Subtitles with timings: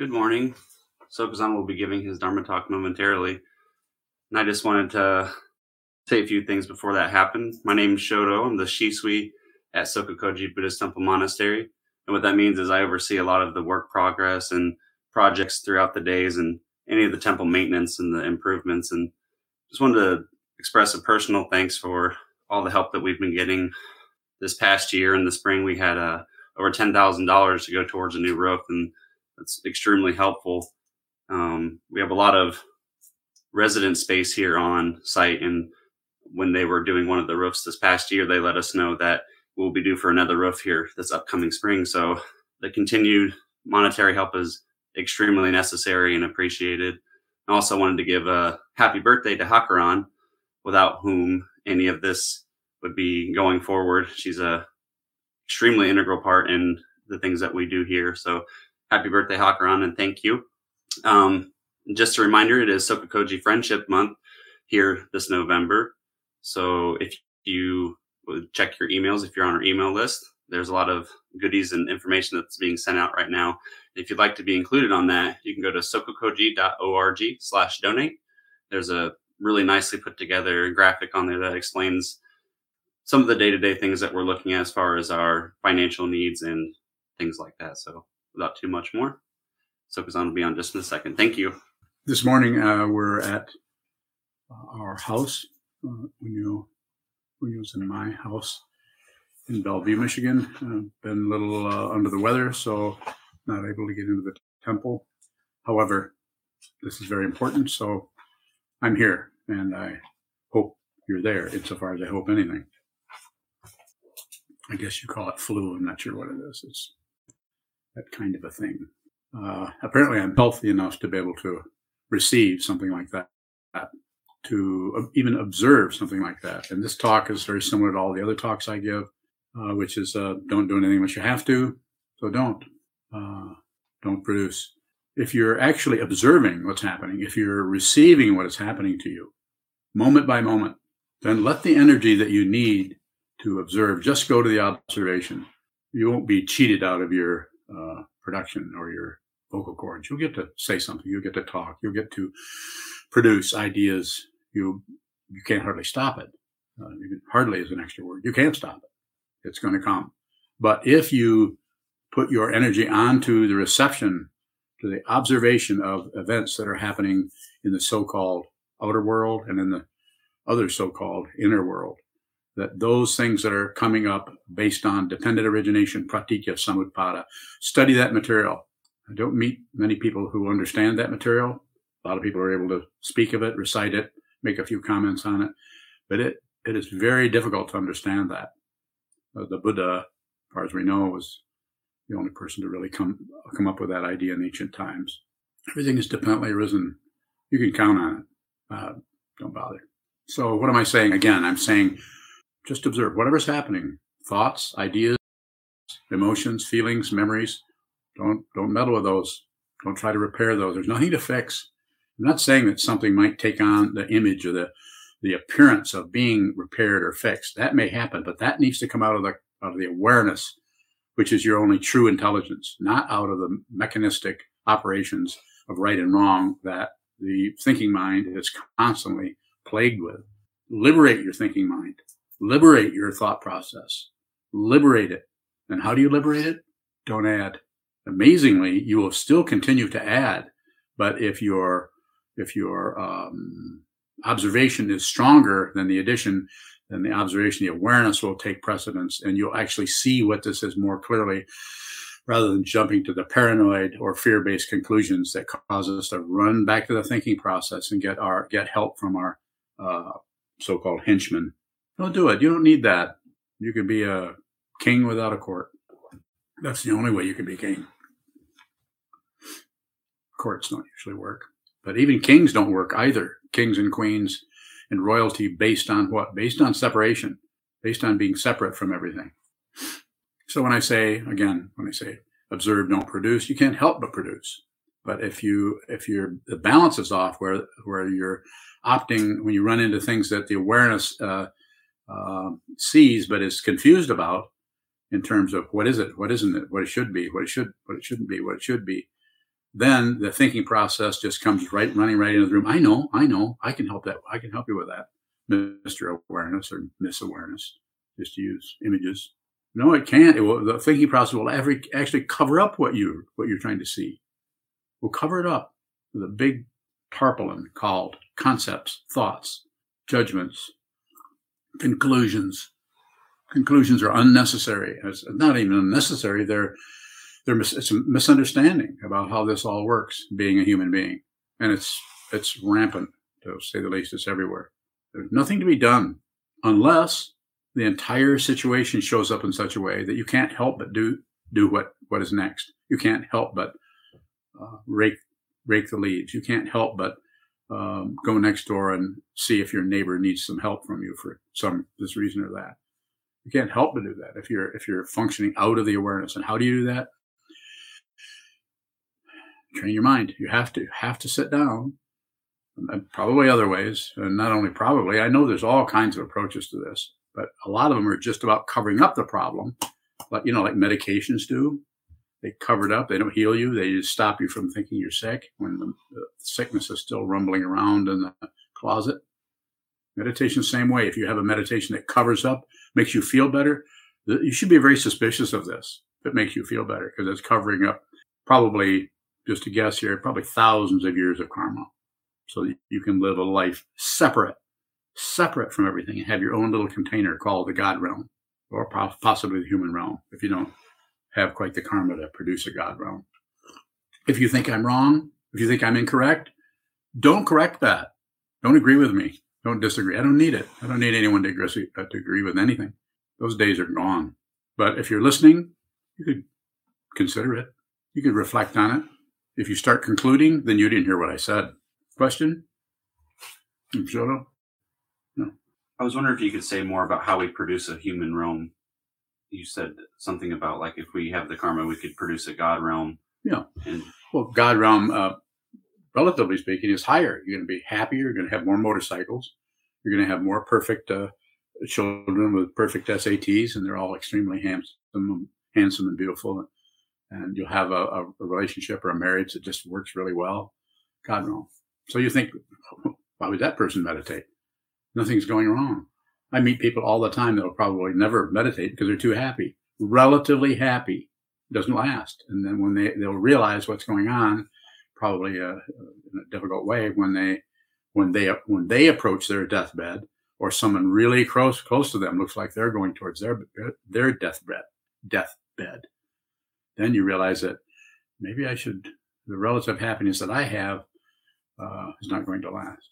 [0.00, 0.54] Good morning.
[1.12, 3.38] Sokuzan will be giving his Dharma talk momentarily.
[4.30, 5.30] And I just wanted to
[6.08, 7.56] say a few things before that happened.
[7.66, 8.46] My name is Shoto.
[8.46, 9.32] I'm the Shisui
[9.74, 11.68] at Sokukoji Buddhist Temple Monastery.
[12.06, 14.74] And what that means is I oversee a lot of the work progress and
[15.12, 18.92] projects throughout the days and any of the temple maintenance and the improvements.
[18.92, 19.12] And
[19.68, 20.24] just wanted to
[20.58, 22.16] express a personal thanks for
[22.48, 23.70] all the help that we've been getting
[24.40, 25.14] this past year.
[25.14, 26.22] In the spring, we had uh,
[26.58, 28.92] over $10,000 to go towards a new roof, and
[29.40, 30.68] that's extremely helpful.
[31.28, 32.62] Um, we have a lot of
[33.52, 35.70] resident space here on site, and
[36.32, 38.94] when they were doing one of the roofs this past year, they let us know
[38.98, 39.22] that
[39.56, 41.84] we'll be due for another roof here this upcoming spring.
[41.84, 42.20] So
[42.60, 43.34] the continued
[43.66, 44.62] monetary help is
[44.96, 46.96] extremely necessary and appreciated.
[47.48, 50.06] I also wanted to give a happy birthday to Hakuran,
[50.64, 52.44] without whom any of this
[52.82, 54.08] would be going forward.
[54.14, 54.66] She's a
[55.46, 56.78] extremely integral part in
[57.08, 58.14] the things that we do here.
[58.14, 58.44] So
[58.90, 60.44] happy birthday, Hakuran, and thank you.
[61.04, 61.52] Um,
[61.94, 64.16] just a reminder, it is Sokukoji Friendship Month
[64.66, 65.94] here this November.
[66.42, 67.96] So if you
[68.52, 71.08] check your emails, if you're on our email list, there's a lot of
[71.40, 73.58] goodies and information that's being sent out right now.
[73.94, 78.18] If you'd like to be included on that, you can go to sokukoji.org slash donate.
[78.70, 82.18] There's a really nicely put together graphic on there that explains
[83.04, 86.42] some of the day-to-day things that we're looking at as far as our financial needs
[86.42, 86.74] and
[87.18, 87.78] things like that.
[87.78, 89.20] So without too much more,
[89.96, 91.16] Sokuzan will be on just in a second.
[91.16, 91.60] Thank you.
[92.06, 93.48] This morning uh, we're at
[94.50, 95.46] our house.
[95.86, 96.68] Uh, when you
[97.38, 98.62] when you was in my house
[99.48, 100.46] in Bellevue, Michigan.
[100.56, 102.96] Uh, been a little uh, under the weather, so
[103.46, 104.34] not able to get into the
[104.64, 105.06] temple.
[105.64, 106.14] However,
[106.82, 108.10] this is very important, so
[108.82, 109.98] I'm here, and I
[110.52, 110.76] hope
[111.08, 112.64] you're there insofar as I hope anything.
[114.70, 115.74] I guess you call it flu.
[115.76, 116.64] I'm not sure what it is.
[116.66, 116.94] It's
[117.96, 118.86] that kind of a thing.
[119.36, 121.62] Uh, apparently, I'm healthy enough to be able to
[122.10, 123.28] receive something like that,
[124.44, 126.70] to even observe something like that.
[126.70, 129.04] And this talk is very similar to all the other talks I give,
[129.58, 131.78] uh, which is uh, don't do anything unless you have to.
[132.18, 132.64] So don't.
[133.14, 133.54] Uh,
[134.02, 134.74] don't produce.
[135.16, 139.32] If you're actually observing what's happening, if you're receiving what is happening to you,
[139.94, 140.76] moment by moment,
[141.22, 142.96] then let the energy that you need
[143.42, 145.44] to observe just go to the observation.
[145.92, 149.20] You won't be cheated out of your uh, production or your
[149.50, 150.08] vocal cords.
[150.08, 151.10] You'll get to say something.
[151.10, 151.78] You'll get to talk.
[151.82, 152.32] You'll get to
[153.10, 154.26] produce ideas.
[154.52, 154.82] You
[155.28, 156.28] you can't hardly stop it.
[156.80, 156.88] Uh,
[157.30, 158.22] hardly is an extra word.
[158.24, 159.48] You can't stop it.
[159.48, 160.12] It's going to come.
[160.58, 161.58] But if you
[162.12, 164.28] put your energy onto the reception,
[164.80, 167.30] to the observation of events that are happening
[167.64, 168.46] in the so-called
[168.82, 169.84] outer world and in the
[170.46, 171.96] other so-called inner world,
[172.60, 177.24] that those things that are coming up based on dependent origination, pratitya samutpada,
[177.60, 178.66] study that material.
[179.08, 181.64] I don't meet many people who understand that material.
[182.04, 184.12] A lot of people are able to speak of it, recite it,
[184.42, 185.50] make a few comments on it,
[186.10, 188.52] but it, it is very difficult to understand that.
[189.34, 191.40] Uh, the Buddha, as far as we know, was
[192.10, 193.18] the only person to really come
[193.56, 195.22] come up with that idea in ancient times.
[195.70, 196.96] Everything is dependently arisen.
[197.50, 198.74] You can count on it.
[198.74, 198.92] Uh,
[199.38, 199.80] don't bother.
[200.28, 201.12] So, what am I saying?
[201.12, 201.98] Again, I'm saying
[202.66, 205.16] just observe whatever's happening thoughts, ideas,
[206.10, 207.62] emotions, feelings, memories.
[208.16, 209.44] Don't, don't meddle with those.
[209.84, 210.74] Don't try to repair those.
[210.74, 211.70] There's nothing to fix.
[212.18, 214.70] I'm not saying that something might take on the image or the,
[215.22, 217.56] the appearance of being repaired or fixed.
[217.56, 220.54] That may happen, but that needs to come out of the, out of the awareness,
[221.14, 225.38] which is your only true intelligence, not out of the mechanistic operations
[225.68, 230.20] of right and wrong that the thinking mind is constantly plagued with.
[230.68, 231.94] Liberate your thinking mind
[232.40, 234.08] liberate your thought process,
[234.52, 235.24] liberate it.
[235.68, 236.58] And how do you liberate it?
[237.06, 237.60] Don't add.
[238.06, 240.46] Amazingly, you will still continue to add,
[240.96, 241.90] but if your
[242.36, 243.82] if your um,
[244.24, 246.48] observation is stronger than the addition,
[246.88, 250.76] then the observation, the awareness will take precedence, and you'll actually see what this is
[250.76, 251.44] more clearly,
[252.26, 256.86] rather than jumping to the paranoid or fear-based conclusions that cause us to run back
[256.86, 259.38] to the thinking process and get our get help from our
[259.78, 260.12] uh,
[260.60, 261.52] so-called henchmen
[262.00, 262.40] don't do it.
[262.40, 263.18] You don't need that.
[263.58, 264.34] You can be a
[264.80, 265.68] king without a court.
[266.62, 267.86] That's the only way you can be king.
[270.38, 271.42] Courts don't usually work.
[271.84, 273.36] But even kings don't work either.
[273.52, 274.44] Kings and queens
[274.90, 276.34] and royalty based on what?
[276.34, 277.38] Based on separation,
[277.82, 279.32] based on being separate from everything.
[280.48, 282.20] So when I say, again, when I say
[282.50, 284.62] observe, don't produce, you can't help but produce.
[285.04, 288.42] But if you, if your, the balance is off where, where you're
[288.84, 291.46] opting, when you run into things that the awareness, uh,
[292.10, 294.50] uh, sees but is confused about
[295.12, 297.48] in terms of what is it, what isn't it, what it should be, what it
[297.48, 299.08] should, what it shouldn't be, what it should be.
[299.74, 302.66] then the thinking process just comes right running right into the room.
[302.66, 304.16] I know, I know, I can help that.
[304.30, 305.06] I can help you with that,
[305.50, 306.18] Mr.
[306.28, 307.78] Awareness or Miss Awareness,
[308.18, 309.32] just to use images.
[309.74, 310.36] No, it can't.
[310.36, 313.78] It will, the thinking process will every, actually cover up what you what you're trying
[313.78, 314.20] to see.
[315.00, 315.74] We'll cover it up
[316.12, 316.66] with a big
[317.12, 319.66] tarpaulin called concepts, thoughts,
[320.08, 320.70] judgments,
[321.78, 322.70] conclusions.
[323.52, 324.98] Conclusions are unnecessary.
[325.04, 326.44] It's not even unnecessary.
[326.44, 326.74] They're
[327.46, 330.24] they're it's a misunderstanding about how this all works.
[330.36, 331.22] Being a human being,
[331.58, 332.00] and it's
[332.32, 333.10] it's rampant
[333.42, 334.12] to say the least.
[334.12, 334.70] It's everywhere.
[335.12, 336.16] There's nothing to be done
[336.62, 337.32] unless
[337.74, 341.18] the entire situation shows up in such a way that you can't help but do
[341.52, 342.72] do what what is next.
[342.88, 343.72] You can't help but
[344.60, 345.18] uh, rake
[345.66, 346.34] rake the leaves.
[346.34, 347.16] You can't help but
[347.70, 351.40] um, go next door and see if your neighbor needs some help from you for
[351.52, 352.74] some this reason or that.
[353.44, 356.36] You can't help but do that if you're if you're functioning out of the awareness.
[356.36, 357.08] And how do you do that?
[359.76, 360.34] Train your mind.
[360.38, 361.94] You have to have to sit down.
[362.88, 365.20] And probably other ways, and not only probably.
[365.20, 368.16] I know there's all kinds of approaches to this, but a lot of them are
[368.16, 369.76] just about covering up the problem,
[370.30, 371.80] like you know, like medications do
[372.42, 373.08] they cover it up.
[373.08, 373.74] They don't heal you.
[373.74, 375.92] They just stop you from thinking you're sick when the,
[376.38, 378.34] sickness is still rumbling around in the
[378.74, 379.18] closet.
[380.16, 381.06] Meditation, same way.
[381.06, 382.62] If you have a meditation that covers up,
[382.94, 383.84] makes you feel better,
[384.26, 386.02] you should be very suspicious of this.
[386.20, 388.02] If it makes you feel better because it's covering up
[388.46, 389.10] probably,
[389.46, 391.86] just a guess here, probably thousands of years of karma.
[392.48, 394.56] So you can live a life separate,
[395.14, 398.28] separate from everything and have your own little container called the God realm
[398.70, 398.88] or
[399.22, 400.72] possibly the human realm if you don't
[401.34, 403.24] have quite the karma to produce a God realm.
[404.28, 406.50] If you think I'm wrong, if you think I'm incorrect,
[407.18, 408.14] don't correct that.
[408.62, 409.40] Don't agree with me.
[409.64, 410.16] Don't disagree.
[410.16, 410.68] I don't need it.
[410.82, 412.92] I don't need anyone to agree, uh, to agree with anything.
[413.38, 414.34] Those days are gone.
[414.76, 415.70] But if you're listening,
[416.18, 416.44] you could
[417.16, 417.68] consider it.
[418.14, 419.02] You could reflect on it.
[419.56, 421.70] If you start concluding, then you didn't hear what I said.
[422.16, 422.64] Question?
[425.36, 425.50] No.
[425.98, 428.72] I was wondering if you could say more about how we produce a human realm
[429.50, 432.82] you said something about like if we have the karma, we could produce a god
[432.82, 433.18] realm.
[433.44, 433.64] Yeah.
[433.84, 434.02] And
[434.32, 435.32] well, god realm, uh,
[436.14, 437.42] relatively speaking, is higher.
[437.44, 438.20] You're going to be happier.
[438.20, 439.54] You're going to have more motorcycles.
[440.04, 441.28] You're going to have more perfect uh,
[441.86, 446.66] children with perfect SATs, and they're all extremely handsome, handsome and beautiful.
[447.30, 450.74] And you'll have a, a, a relationship or a marriage that just works really well.
[451.26, 451.68] God realm.
[452.08, 452.50] So you think,
[453.38, 454.44] why would that person meditate?
[455.14, 456.06] Nothing's going wrong.
[456.52, 460.74] I meet people all the time that'll probably never meditate because they're too happy, relatively
[460.74, 461.28] happy.
[461.72, 462.44] Doesn't last.
[462.48, 464.68] And then when they, they'll realize what's going on,
[465.14, 465.74] probably uh,
[466.32, 467.62] in a difficult way when they,
[468.14, 470.22] when they, when they approach their deathbed
[470.58, 473.60] or someone really close, close to them looks like they're going towards their,
[474.08, 474.82] their deathbed,
[475.28, 476.00] deathbed.
[476.96, 477.76] Then you realize that
[478.40, 479.06] maybe I should,
[479.46, 481.04] the relative happiness that I have
[481.78, 483.10] uh, is not going to last.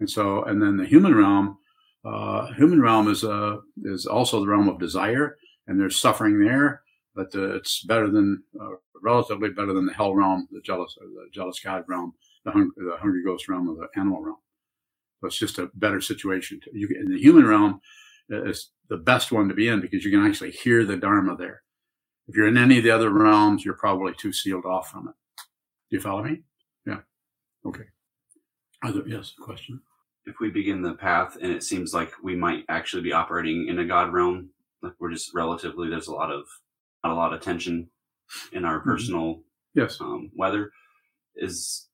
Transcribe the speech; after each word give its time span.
And 0.00 0.10
so, 0.10 0.42
and 0.44 0.60
then 0.60 0.76
the 0.76 0.84
human 0.84 1.14
realm, 1.14 1.58
uh, 2.06 2.52
human 2.54 2.80
realm 2.80 3.08
is 3.08 3.24
uh, 3.24 3.56
is 3.84 4.06
also 4.06 4.40
the 4.40 4.46
realm 4.46 4.68
of 4.68 4.78
desire, 4.78 5.38
and 5.66 5.80
there's 5.80 6.00
suffering 6.00 6.38
there, 6.38 6.82
but 7.14 7.34
uh, 7.34 7.56
it's 7.56 7.82
better 7.82 8.08
than 8.08 8.42
uh, 8.60 8.76
relatively 9.02 9.50
better 9.50 9.72
than 9.72 9.86
the 9.86 9.92
hell 9.92 10.14
realm, 10.14 10.46
the 10.52 10.60
jealous 10.60 10.94
the 11.00 11.26
jealous 11.32 11.58
god 11.58 11.84
realm, 11.88 12.14
the, 12.44 12.52
hung, 12.52 12.70
the 12.76 12.96
hungry 13.00 13.24
ghost 13.24 13.48
realm, 13.48 13.68
or 13.68 13.74
the 13.74 14.00
animal 14.00 14.22
realm. 14.22 14.36
So 15.20 15.26
it's 15.26 15.38
just 15.38 15.58
a 15.58 15.70
better 15.74 16.00
situation. 16.00 16.60
To, 16.60 16.70
you, 16.72 16.88
in 16.88 17.10
the 17.10 17.18
human 17.20 17.44
realm 17.44 17.80
is 18.28 18.70
the 18.88 18.98
best 18.98 19.32
one 19.32 19.48
to 19.48 19.54
be 19.54 19.68
in 19.68 19.80
because 19.80 20.04
you 20.04 20.10
can 20.10 20.24
actually 20.24 20.52
hear 20.52 20.84
the 20.84 20.96
dharma 20.96 21.36
there. 21.36 21.62
If 22.28 22.36
you're 22.36 22.48
in 22.48 22.58
any 22.58 22.78
of 22.78 22.84
the 22.84 22.90
other 22.90 23.10
realms, 23.10 23.64
you're 23.64 23.74
probably 23.74 24.12
too 24.18 24.32
sealed 24.32 24.66
off 24.66 24.90
from 24.90 25.08
it. 25.08 25.14
Do 25.90 25.96
you 25.96 26.00
follow 26.00 26.22
me? 26.22 26.42
Yeah. 26.84 27.00
Okay. 27.64 27.84
Other 28.84 29.02
yes, 29.06 29.32
question 29.40 29.80
if 30.26 30.36
we 30.40 30.50
begin 30.50 30.82
the 30.82 30.94
path 30.94 31.36
and 31.40 31.52
it 31.52 31.62
seems 31.62 31.94
like 31.94 32.12
we 32.22 32.34
might 32.36 32.64
actually 32.68 33.02
be 33.02 33.12
operating 33.12 33.68
in 33.68 33.78
a 33.78 33.84
god 33.84 34.12
realm 34.12 34.50
like 34.82 34.92
we're 34.98 35.12
just 35.12 35.34
relatively 35.34 35.88
there's 35.88 36.08
a 36.08 36.14
lot 36.14 36.30
of 36.30 36.44
not 37.02 37.12
a 37.12 37.16
lot 37.16 37.32
of 37.32 37.40
tension 37.40 37.88
in 38.52 38.64
our 38.64 38.78
mm-hmm. 38.78 38.90
personal 38.90 39.42
yes. 39.74 40.00
um, 40.00 40.30
weather. 40.34 40.70
Is 41.34 41.88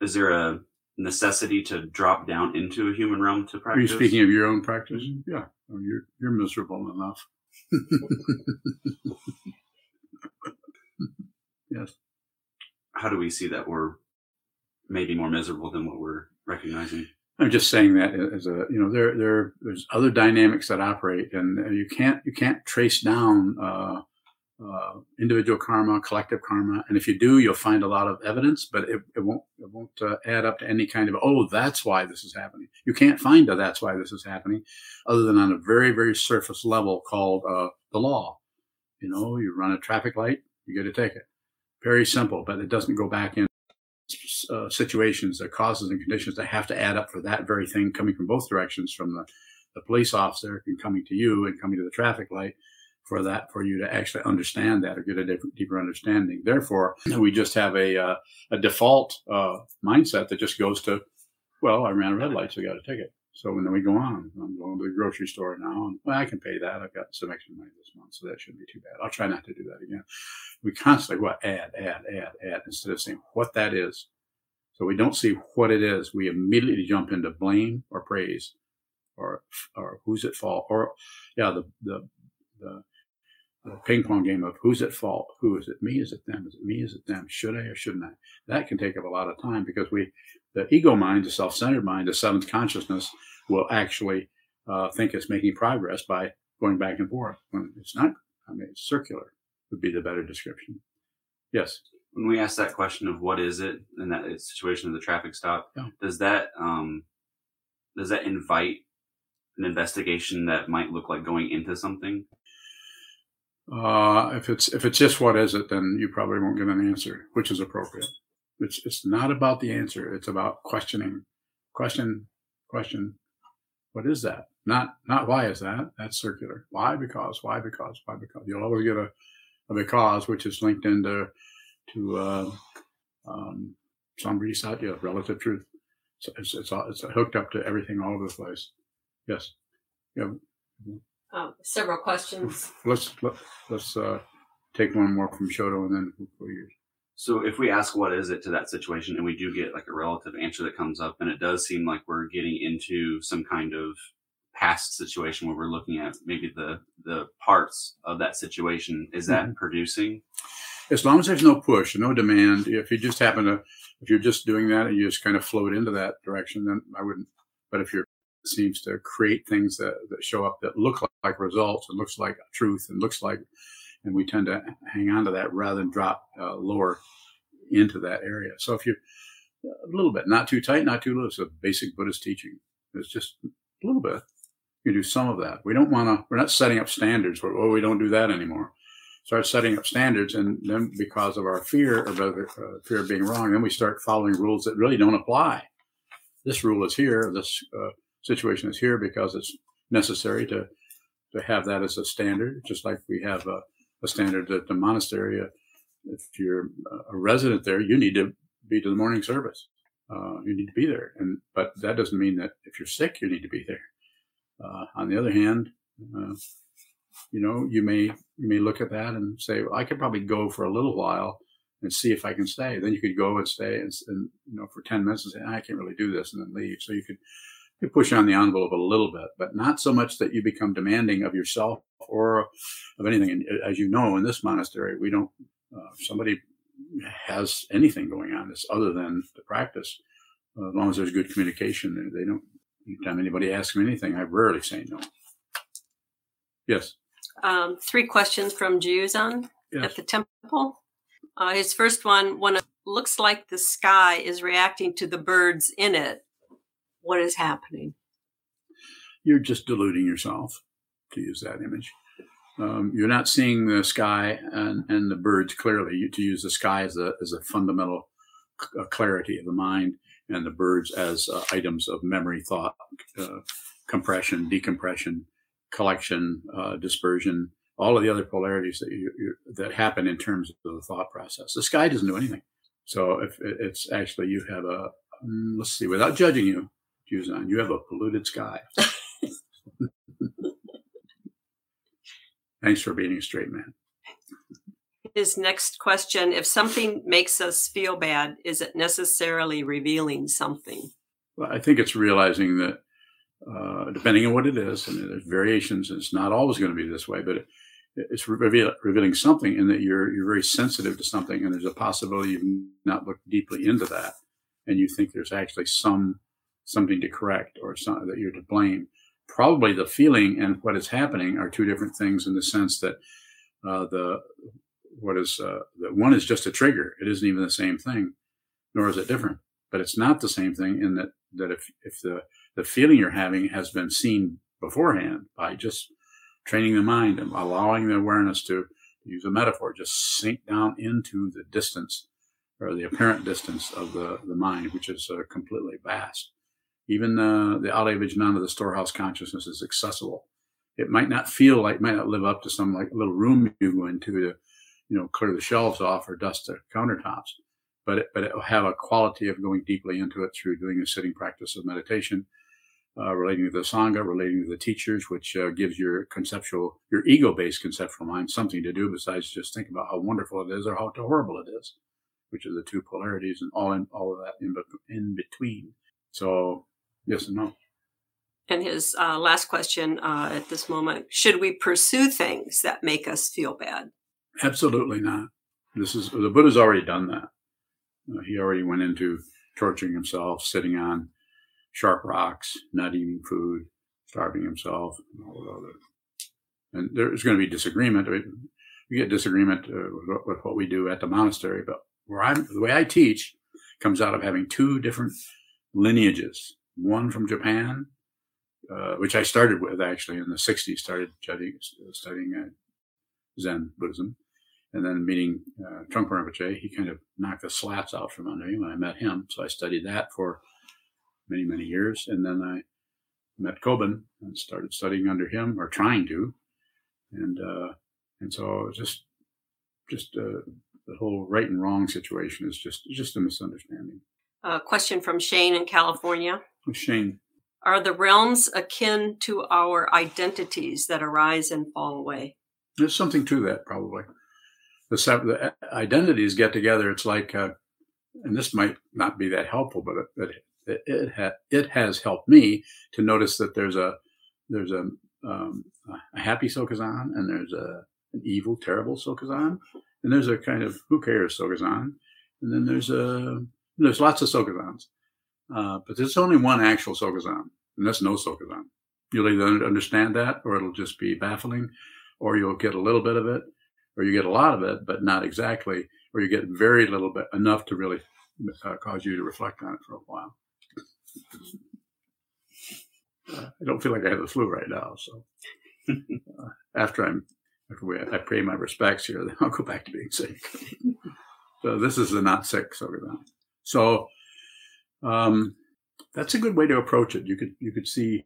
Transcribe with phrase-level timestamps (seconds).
[0.00, 0.60] is there a
[0.96, 4.46] necessity to drop down into a human realm to practice are you speaking of your
[4.46, 5.02] own practice?
[5.02, 5.30] Mm-hmm.
[5.30, 5.44] yeah.
[5.72, 7.26] Oh, you're you're miserable enough.
[11.70, 11.92] Yes.
[12.92, 13.96] How do we see that we're
[14.88, 17.06] maybe more miserable than what we're recognizing
[17.38, 21.32] I'm just saying that as a you know there there there's other dynamics that operate,
[21.34, 24.02] and you can't you can't trace down uh,
[24.64, 28.68] uh, individual karma, collective karma, and if you do, you'll find a lot of evidence,
[28.72, 31.84] but it, it won't it won't uh, add up to any kind of oh that's
[31.84, 32.66] why this is happening.
[32.86, 34.64] You can't find a that's why this is happening,
[35.06, 38.38] other than on a very very surface level called uh, the law.
[39.00, 41.22] You know, you run a traffic light, you get a ticket.
[41.84, 43.46] Very simple, but it doesn't go back in
[44.50, 47.92] uh, situations, the causes and conditions that have to add up for that very thing
[47.92, 49.24] coming from both directions, from the,
[49.74, 52.54] the police officer and coming to you and coming to the traffic light
[53.04, 56.42] for that, for you to actually understand that or get a different, deeper understanding.
[56.44, 58.16] Therefore, we just have a, uh,
[58.50, 61.00] a default uh, mindset that just goes to,
[61.62, 63.12] well, I ran a red light, so I got a ticket.
[63.38, 64.32] So when then we go on.
[64.42, 66.82] I'm going to the grocery store now, and well, I can pay that.
[66.82, 68.94] I've got some extra money this month, so that shouldn't be too bad.
[69.00, 70.02] I'll try not to do that again.
[70.64, 74.08] We constantly what add, add, add, add instead of saying what that is.
[74.78, 76.14] So we don't see what it is.
[76.14, 78.54] We immediately jump into blame or praise,
[79.16, 79.42] or
[79.76, 80.92] or who's at fault, or
[81.36, 82.08] yeah, the the
[82.60, 82.82] the,
[83.64, 86.46] the ping pong game of who's at fault, who is it me, is it them,
[86.46, 88.10] is it me, is it them, should I or shouldn't I?
[88.46, 90.12] That can take up a lot of time because we
[90.54, 93.10] the ego mind, the self-centered mind, the seventh consciousness
[93.48, 94.28] will actually
[94.68, 97.38] uh, think it's making progress by going back and forth.
[97.50, 98.12] When it's not,
[98.48, 99.32] I mean, it's circular
[99.70, 100.80] would be the better description.
[101.52, 101.80] Yes.
[102.12, 105.34] When we ask that question of what is it in that situation of the traffic
[105.34, 105.88] stop, Yeah.
[106.00, 107.04] does that um,
[107.96, 108.78] does that invite
[109.56, 112.24] an investigation that might look like going into something?
[113.70, 116.88] Uh, if it's if it's just what is it, then you probably won't get an
[116.88, 118.06] answer, which is appropriate.
[118.60, 120.14] It's it's not about the answer.
[120.14, 121.24] It's about questioning,
[121.74, 122.26] question,
[122.68, 123.14] question.
[123.92, 124.48] What is that?
[124.64, 125.90] Not not why is that?
[125.98, 126.66] That's circular.
[126.70, 126.96] Why?
[126.96, 127.42] Because.
[127.42, 127.60] Why?
[127.60, 128.00] Because.
[128.06, 128.16] Why?
[128.16, 128.42] Because.
[128.46, 129.10] You'll always get a,
[129.70, 131.28] a because, which is linked into
[131.94, 132.50] to uh,
[133.26, 133.74] um,
[134.18, 135.64] some reset, yeah, relative truth.
[136.20, 138.70] So it's it's all, it's hooked up to everything all over the place.
[139.26, 139.52] Yes.
[140.16, 140.30] Yeah.
[141.32, 142.72] Um, several questions.
[142.84, 143.34] Let's let,
[143.68, 144.18] let's uh,
[144.74, 146.66] take one more from Shoto and then for you.
[147.16, 149.86] So if we ask what is it to that situation and we do get like
[149.88, 153.44] a relative answer that comes up and it does seem like we're getting into some
[153.44, 153.96] kind of
[154.54, 159.46] past situation where we're looking at maybe the the parts of that situation is that
[159.48, 159.54] Mhm.
[159.56, 160.22] producing
[160.90, 162.66] As long as there's no push, and no demand.
[162.66, 163.62] If you just happen to,
[164.00, 166.80] if you're just doing that and you just kind of float into that direction, then
[166.98, 167.28] I wouldn't.
[167.70, 168.04] But if you're
[168.46, 172.18] seems to create things that, that show up that look like, like results and looks
[172.18, 173.40] like truth and looks like,
[174.04, 176.98] and we tend to hang on to that rather than drop uh, lower
[177.70, 178.52] into that area.
[178.58, 178.96] So if you're
[179.64, 182.58] a little bit, not too tight, not too loose, a basic Buddhist teaching.
[182.94, 184.22] It's just a little bit.
[184.84, 185.60] You do some of that.
[185.64, 186.24] We don't want to.
[186.30, 188.72] We're not setting up standards where oh we don't do that anymore.
[189.28, 193.26] Start setting up standards, and then because of our fear rather, uh, fear of being
[193.26, 195.62] wrong, then we start following rules that really don't apply.
[196.46, 197.30] This rule is here.
[197.34, 197.90] This uh,
[198.22, 199.54] situation is here because it's
[199.90, 200.66] necessary to
[201.34, 203.60] to have that as a standard, just like we have a,
[204.02, 205.42] a standard at the monastery.
[205.42, 205.48] Uh,
[206.06, 206.70] if you're
[207.12, 208.32] a resident there, you need to
[208.70, 209.68] be to the morning service.
[210.08, 213.20] Uh, you need to be there, and but that doesn't mean that if you're sick,
[213.20, 213.84] you need to be there.
[214.64, 215.68] Uh, on the other hand,
[216.16, 216.32] uh,
[217.32, 218.02] you know, you may
[218.36, 220.96] you may look at that and say, well, I could probably go for a little
[220.96, 221.38] while
[221.82, 222.78] and see if I can stay.
[222.78, 225.40] Then you could go and stay and, and you know for ten minutes and say,
[225.46, 226.78] I can't really do this, and then leave.
[226.80, 227.18] So you could
[227.80, 230.74] you push on the envelope a little bit, but not so much that you become
[230.74, 232.48] demanding of yourself or
[232.98, 233.30] of anything.
[233.30, 235.30] And as you know, in this monastery, we don't.
[235.74, 236.40] Uh, somebody
[237.26, 240.00] has anything going on that's other than the practice,
[240.58, 242.42] uh, as long as there's good communication, they don't.
[242.86, 244.98] Anytime anybody asks me anything, I rarely say no.
[246.66, 246.94] Yes.
[247.42, 249.84] Um, three questions from Juzan Yes.
[249.84, 250.82] at the temple.
[251.36, 255.72] Uh, his first one: When it looks like the sky is reacting to the birds
[255.76, 256.24] in it,
[257.02, 257.94] what is happening?
[259.24, 260.62] you're just deluding yourself
[261.12, 261.92] to use that image.
[262.58, 265.96] Um, you're not seeing the sky and, and the birds clearly.
[265.96, 268.08] You, to use the sky as a, as a fundamental
[268.58, 269.94] c- clarity of the mind,
[270.30, 272.74] and the birds as uh, items of memory, thought,
[273.18, 273.40] uh,
[273.86, 275.26] compression, decompression,
[275.70, 280.50] collection, uh, dispersion, all of the other polarities that you, you, that happen in terms
[280.50, 281.52] of the thought process.
[281.54, 282.42] The sky doesn't do anything.
[282.84, 284.90] So if it's actually you have a
[285.24, 286.70] mm, let's see, without judging you,
[287.10, 288.60] Juzan, you have a polluted sky.
[292.62, 293.74] Thanks for being a straight man.
[295.14, 300.90] His next question: If something makes us feel bad, is it necessarily revealing something?
[301.36, 302.80] Well, I think it's realizing that
[303.50, 306.76] uh, depending on what it is, and there's variations, and it's not always going to
[306.76, 307.46] be this way, but it,
[307.96, 311.70] it's reveal, revealing something in that you're you're very sensitive to something, and there's a
[311.72, 314.14] possibility you've not looked deeply into that,
[314.66, 316.20] and you think there's actually some
[316.64, 318.86] something to correct or some, that you're to blame.
[319.26, 322.96] Probably the feeling and what is happening are two different things in the sense that
[323.66, 324.20] uh, the
[325.00, 328.12] what is uh, that one is just a trigger; it isn't even the same thing,
[328.74, 329.38] nor is it different.
[329.70, 332.22] But it's not the same thing in that that if if the
[332.56, 335.92] the feeling you're having has been seen beforehand by just
[336.44, 338.66] training the mind and allowing the awareness to
[339.04, 342.08] use a metaphor, just sink down into the distance
[342.60, 346.32] or the apparent distance of the, the mind, which is uh, completely vast.
[346.88, 350.24] Even uh, the Alaya Vijnana, the storehouse consciousness, is accessible.
[350.76, 353.76] It might not feel like, might not live up to some like little room you
[353.76, 354.34] go into to,
[354.88, 357.30] you know, clear the shelves off or dust the countertops,
[357.84, 360.80] but it, but it will have a quality of going deeply into it through doing
[360.80, 362.26] a sitting practice of meditation
[362.96, 367.06] uh, relating to the Sangha, relating to the teachers, which uh, gives your conceptual, your
[367.06, 370.66] ego based conceptual mind something to do besides just think about how wonderful it is
[370.66, 371.74] or how horrible it is,
[372.30, 374.54] which are the two polarities and all in all of that in,
[374.88, 375.72] in between.
[376.10, 376.66] So,
[377.06, 377.54] yes and no.
[378.48, 383.06] And his uh, last question uh, at this moment should we pursue things that make
[383.06, 383.90] us feel bad?
[384.42, 385.28] Absolutely not.
[385.74, 387.28] This is the Buddha's already done that.
[388.10, 389.20] Uh, he already went into
[389.56, 391.10] torturing himself, sitting on
[391.78, 393.64] sharp rocks, not eating food,
[394.06, 395.64] starving himself, and all of.
[396.72, 398.08] And there's going to be disagreement.
[398.90, 402.48] We get disagreement uh, with, with what we do at the monastery, but where I'm,
[402.52, 403.36] the way I teach
[403.80, 405.12] comes out of having two different
[405.72, 406.56] lineages.
[406.76, 407.86] One from Japan,
[408.74, 411.58] uh, which I started with actually in the 60s, started studying,
[411.92, 414.16] studying uh, Zen Buddhism.
[414.74, 418.46] And then meeting uh, Trungpa Rinpoche, he kind of knocked the slats out from under
[418.46, 419.26] me when I met him.
[419.30, 420.40] So I studied that for
[421.28, 422.06] many, many years.
[422.08, 422.62] And then I
[423.38, 426.34] met Kobun and started studying under him or trying to.
[427.12, 427.72] And, uh,
[428.20, 429.04] and so just,
[429.90, 430.42] just, uh,
[430.86, 434.00] the whole right and wrong situation is just, just a misunderstanding.
[434.44, 436.40] A question from Shane in California.
[436.72, 437.20] Shane.
[437.62, 442.36] Are the realms akin to our identities that arise and fall away?
[442.76, 444.04] There's something to that, probably.
[444.90, 446.90] The, the identities get together.
[446.90, 447.50] It's like, uh,
[448.24, 452.28] and this might not be that helpful, but it, it, it, ha- it has helped
[452.28, 453.94] me to notice that there's a
[454.50, 454.88] there's a,
[455.26, 455.64] um,
[456.14, 457.82] a happy Sokuzan and there's a
[458.14, 459.58] an evil, terrible Sokuzan,
[460.02, 461.92] and there's a kind of who cares Sokuzan,
[462.42, 463.44] and then there's a
[463.76, 464.84] there's lots of Sokuzans,
[465.54, 467.44] uh, but there's only one actual Sokuzan,
[467.76, 468.64] and that's no Sokuzan.
[469.12, 471.68] You'll either understand that, or it'll just be baffling,
[472.20, 473.42] or you'll get a little bit of it,
[473.96, 477.12] or you get a lot of it, but not exactly, or you get very little
[477.12, 478.00] bit, enough to really
[478.64, 480.36] uh, cause you to reflect on it for a while.
[483.30, 485.24] I don't feel like I have the flu right now, so
[485.90, 487.26] uh, after I'm
[487.70, 490.40] after we, I pay my respects here, then I'll go back to being sick.
[491.62, 493.18] so this is the not sick Sokuzan.
[493.64, 494.08] So
[495.02, 495.54] um,
[496.14, 497.26] that's a good way to approach it.
[497.26, 498.24] You could you could see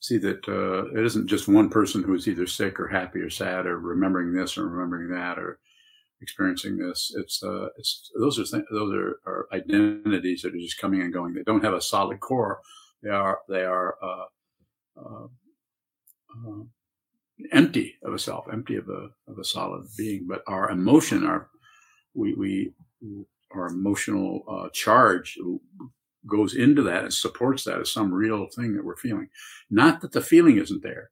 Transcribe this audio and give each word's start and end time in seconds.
see 0.00 0.18
that 0.18 0.46
uh, 0.48 0.86
it 0.98 1.04
isn't 1.04 1.26
just 1.26 1.48
one 1.48 1.68
person 1.68 2.02
who 2.02 2.14
is 2.14 2.28
either 2.28 2.46
sick 2.46 2.78
or 2.78 2.86
happy 2.86 3.18
or 3.18 3.30
sad 3.30 3.66
or 3.66 3.78
remembering 3.78 4.32
this 4.32 4.56
or 4.56 4.68
remembering 4.68 5.10
that 5.10 5.38
or 5.38 5.58
experiencing 6.20 6.76
this. 6.76 7.12
It's 7.16 7.42
uh, 7.42 7.68
it's 7.76 8.10
those 8.18 8.38
are 8.38 8.44
th- 8.44 8.68
those 8.70 8.94
are, 8.94 9.20
are, 9.26 9.46
identities 9.52 10.42
that 10.42 10.54
are 10.54 10.58
just 10.58 10.78
coming 10.78 11.02
and 11.02 11.12
going. 11.12 11.34
They 11.34 11.42
don't 11.42 11.64
have 11.64 11.74
a 11.74 11.80
solid 11.80 12.20
core. 12.20 12.60
They 13.02 13.10
are 13.10 13.40
they 13.48 13.64
are 13.64 13.96
uh, 14.02 15.00
uh, 15.00 15.26
uh 16.30 16.62
empty 17.52 17.96
of 18.02 18.14
a 18.14 18.18
self, 18.18 18.46
empty 18.52 18.76
of 18.76 18.88
a 18.88 19.08
of 19.28 19.38
a 19.38 19.44
solid 19.44 19.86
being. 19.96 20.26
But 20.28 20.42
our 20.46 20.70
emotion, 20.70 21.26
our 21.26 21.48
we 22.14 22.34
we 22.34 22.72
our 23.52 23.68
emotional 23.68 24.42
uh, 24.48 24.68
charge 24.72 25.38
goes 26.26 26.54
into 26.54 26.82
that 26.82 27.04
and 27.04 27.14
supports 27.14 27.64
that 27.64 27.80
as 27.80 27.92
some 27.92 28.12
real 28.12 28.46
thing 28.54 28.74
that 28.74 28.84
we're 28.84 28.96
feeling. 28.96 29.28
Not 29.70 30.00
that 30.00 30.12
the 30.12 30.20
feeling 30.20 30.58
isn't 30.58 30.82
there. 30.82 31.10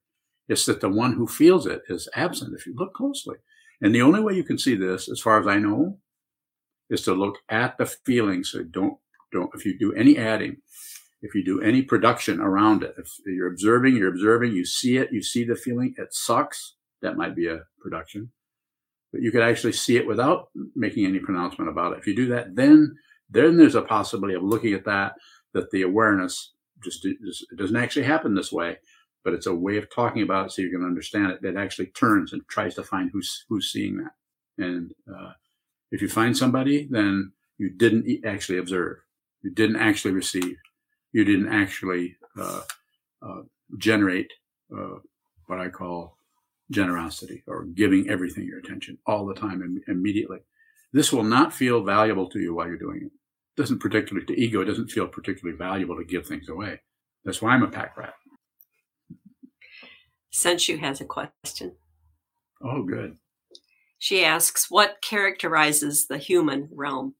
It's 0.48 0.66
that 0.66 0.80
the 0.80 0.88
one 0.88 1.14
who 1.14 1.26
feels 1.26 1.66
it 1.66 1.82
is 1.88 2.08
absent 2.14 2.54
if 2.54 2.66
you 2.66 2.74
look 2.76 2.92
closely. 2.94 3.36
And 3.80 3.94
the 3.94 4.02
only 4.02 4.20
way 4.20 4.34
you 4.34 4.44
can 4.44 4.58
see 4.58 4.74
this, 4.74 5.08
as 5.08 5.20
far 5.20 5.40
as 5.40 5.46
I 5.46 5.58
know, 5.58 5.98
is 6.90 7.02
to 7.02 7.12
look 7.12 7.38
at 7.48 7.78
the 7.78 7.86
feeling. 7.86 8.44
So 8.44 8.62
don't, 8.62 8.98
don't, 9.32 9.50
if 9.54 9.64
you 9.64 9.78
do 9.78 9.92
any 9.94 10.16
adding, 10.16 10.58
if 11.22 11.34
you 11.34 11.44
do 11.44 11.60
any 11.60 11.82
production 11.82 12.40
around 12.40 12.82
it, 12.82 12.94
if 12.98 13.10
you're 13.26 13.50
observing, 13.50 13.96
you're 13.96 14.12
observing, 14.12 14.52
you 14.52 14.64
see 14.64 14.98
it, 14.98 15.12
you 15.12 15.22
see 15.22 15.44
the 15.44 15.56
feeling, 15.56 15.94
it 15.96 16.14
sucks. 16.14 16.74
That 17.02 17.16
might 17.16 17.34
be 17.34 17.48
a 17.48 17.60
production. 17.80 18.30
But 19.12 19.22
you 19.22 19.30
could 19.30 19.42
actually 19.42 19.72
see 19.72 19.96
it 19.96 20.06
without 20.06 20.48
making 20.74 21.06
any 21.06 21.18
pronouncement 21.18 21.70
about 21.70 21.92
it. 21.92 21.98
If 21.98 22.06
you 22.06 22.16
do 22.16 22.26
that, 22.28 22.56
then 22.56 22.96
then 23.30 23.56
there's 23.56 23.74
a 23.74 23.82
possibility 23.82 24.34
of 24.34 24.42
looking 24.42 24.74
at 24.74 24.84
that, 24.84 25.14
that 25.54 25.70
the 25.70 25.82
awareness 25.82 26.52
just, 26.82 27.02
just 27.02 27.46
it 27.50 27.56
doesn't 27.56 27.76
actually 27.76 28.04
happen 28.04 28.34
this 28.34 28.52
way, 28.52 28.78
but 29.24 29.32
it's 29.32 29.46
a 29.46 29.54
way 29.54 29.78
of 29.78 29.90
talking 29.90 30.22
about 30.22 30.46
it 30.46 30.52
so 30.52 30.62
you 30.62 30.70
can 30.70 30.84
understand 30.84 31.32
it 31.32 31.42
that 31.42 31.56
actually 31.56 31.86
turns 31.86 32.32
and 32.32 32.46
tries 32.46 32.74
to 32.74 32.82
find 32.82 33.10
who's 33.12 33.44
who's 33.48 33.72
seeing 33.72 33.96
that. 33.96 34.12
And 34.64 34.92
uh, 35.08 35.32
if 35.90 36.02
you 36.02 36.08
find 36.08 36.36
somebody, 36.36 36.86
then 36.90 37.32
you 37.58 37.70
didn't 37.70 38.24
actually 38.24 38.58
observe, 38.58 38.98
you 39.42 39.50
didn't 39.50 39.76
actually 39.76 40.12
receive, 40.12 40.56
you 41.12 41.24
didn't 41.24 41.48
actually 41.48 42.16
uh, 42.38 42.60
uh, 43.22 43.42
generate 43.78 44.32
uh, 44.76 44.98
what 45.46 45.60
I 45.60 45.68
call 45.68 46.18
generosity 46.70 47.42
or 47.46 47.64
giving 47.64 48.08
everything 48.08 48.44
your 48.44 48.58
attention 48.58 48.98
all 49.06 49.26
the 49.26 49.34
time 49.34 49.62
and 49.62 49.82
immediately. 49.88 50.38
This 50.92 51.12
will 51.12 51.24
not 51.24 51.52
feel 51.52 51.82
valuable 51.82 52.28
to 52.30 52.38
you 52.38 52.54
while 52.54 52.66
you're 52.66 52.76
doing 52.76 52.98
it. 52.98 53.06
it 53.06 53.60
doesn't 53.60 53.80
particularly 53.80 54.26
to 54.26 54.40
ego, 54.40 54.60
it 54.60 54.66
doesn't 54.66 54.90
feel 54.90 55.06
particularly 55.06 55.56
valuable 55.56 55.96
to 55.96 56.04
give 56.04 56.26
things 56.26 56.48
away. 56.48 56.80
That's 57.24 57.40
why 57.42 57.52
I'm 57.52 57.62
a 57.62 57.68
pack 57.68 57.96
rat. 57.96 58.14
Senshu 60.34 60.80
has 60.80 61.00
a 61.00 61.04
question. 61.04 61.76
Oh, 62.60 62.82
good. 62.82 63.16
She 63.98 64.24
asks, 64.24 64.68
what 64.68 65.00
characterizes 65.00 66.08
the 66.08 66.18
human 66.18 66.68
realm? 66.72 67.14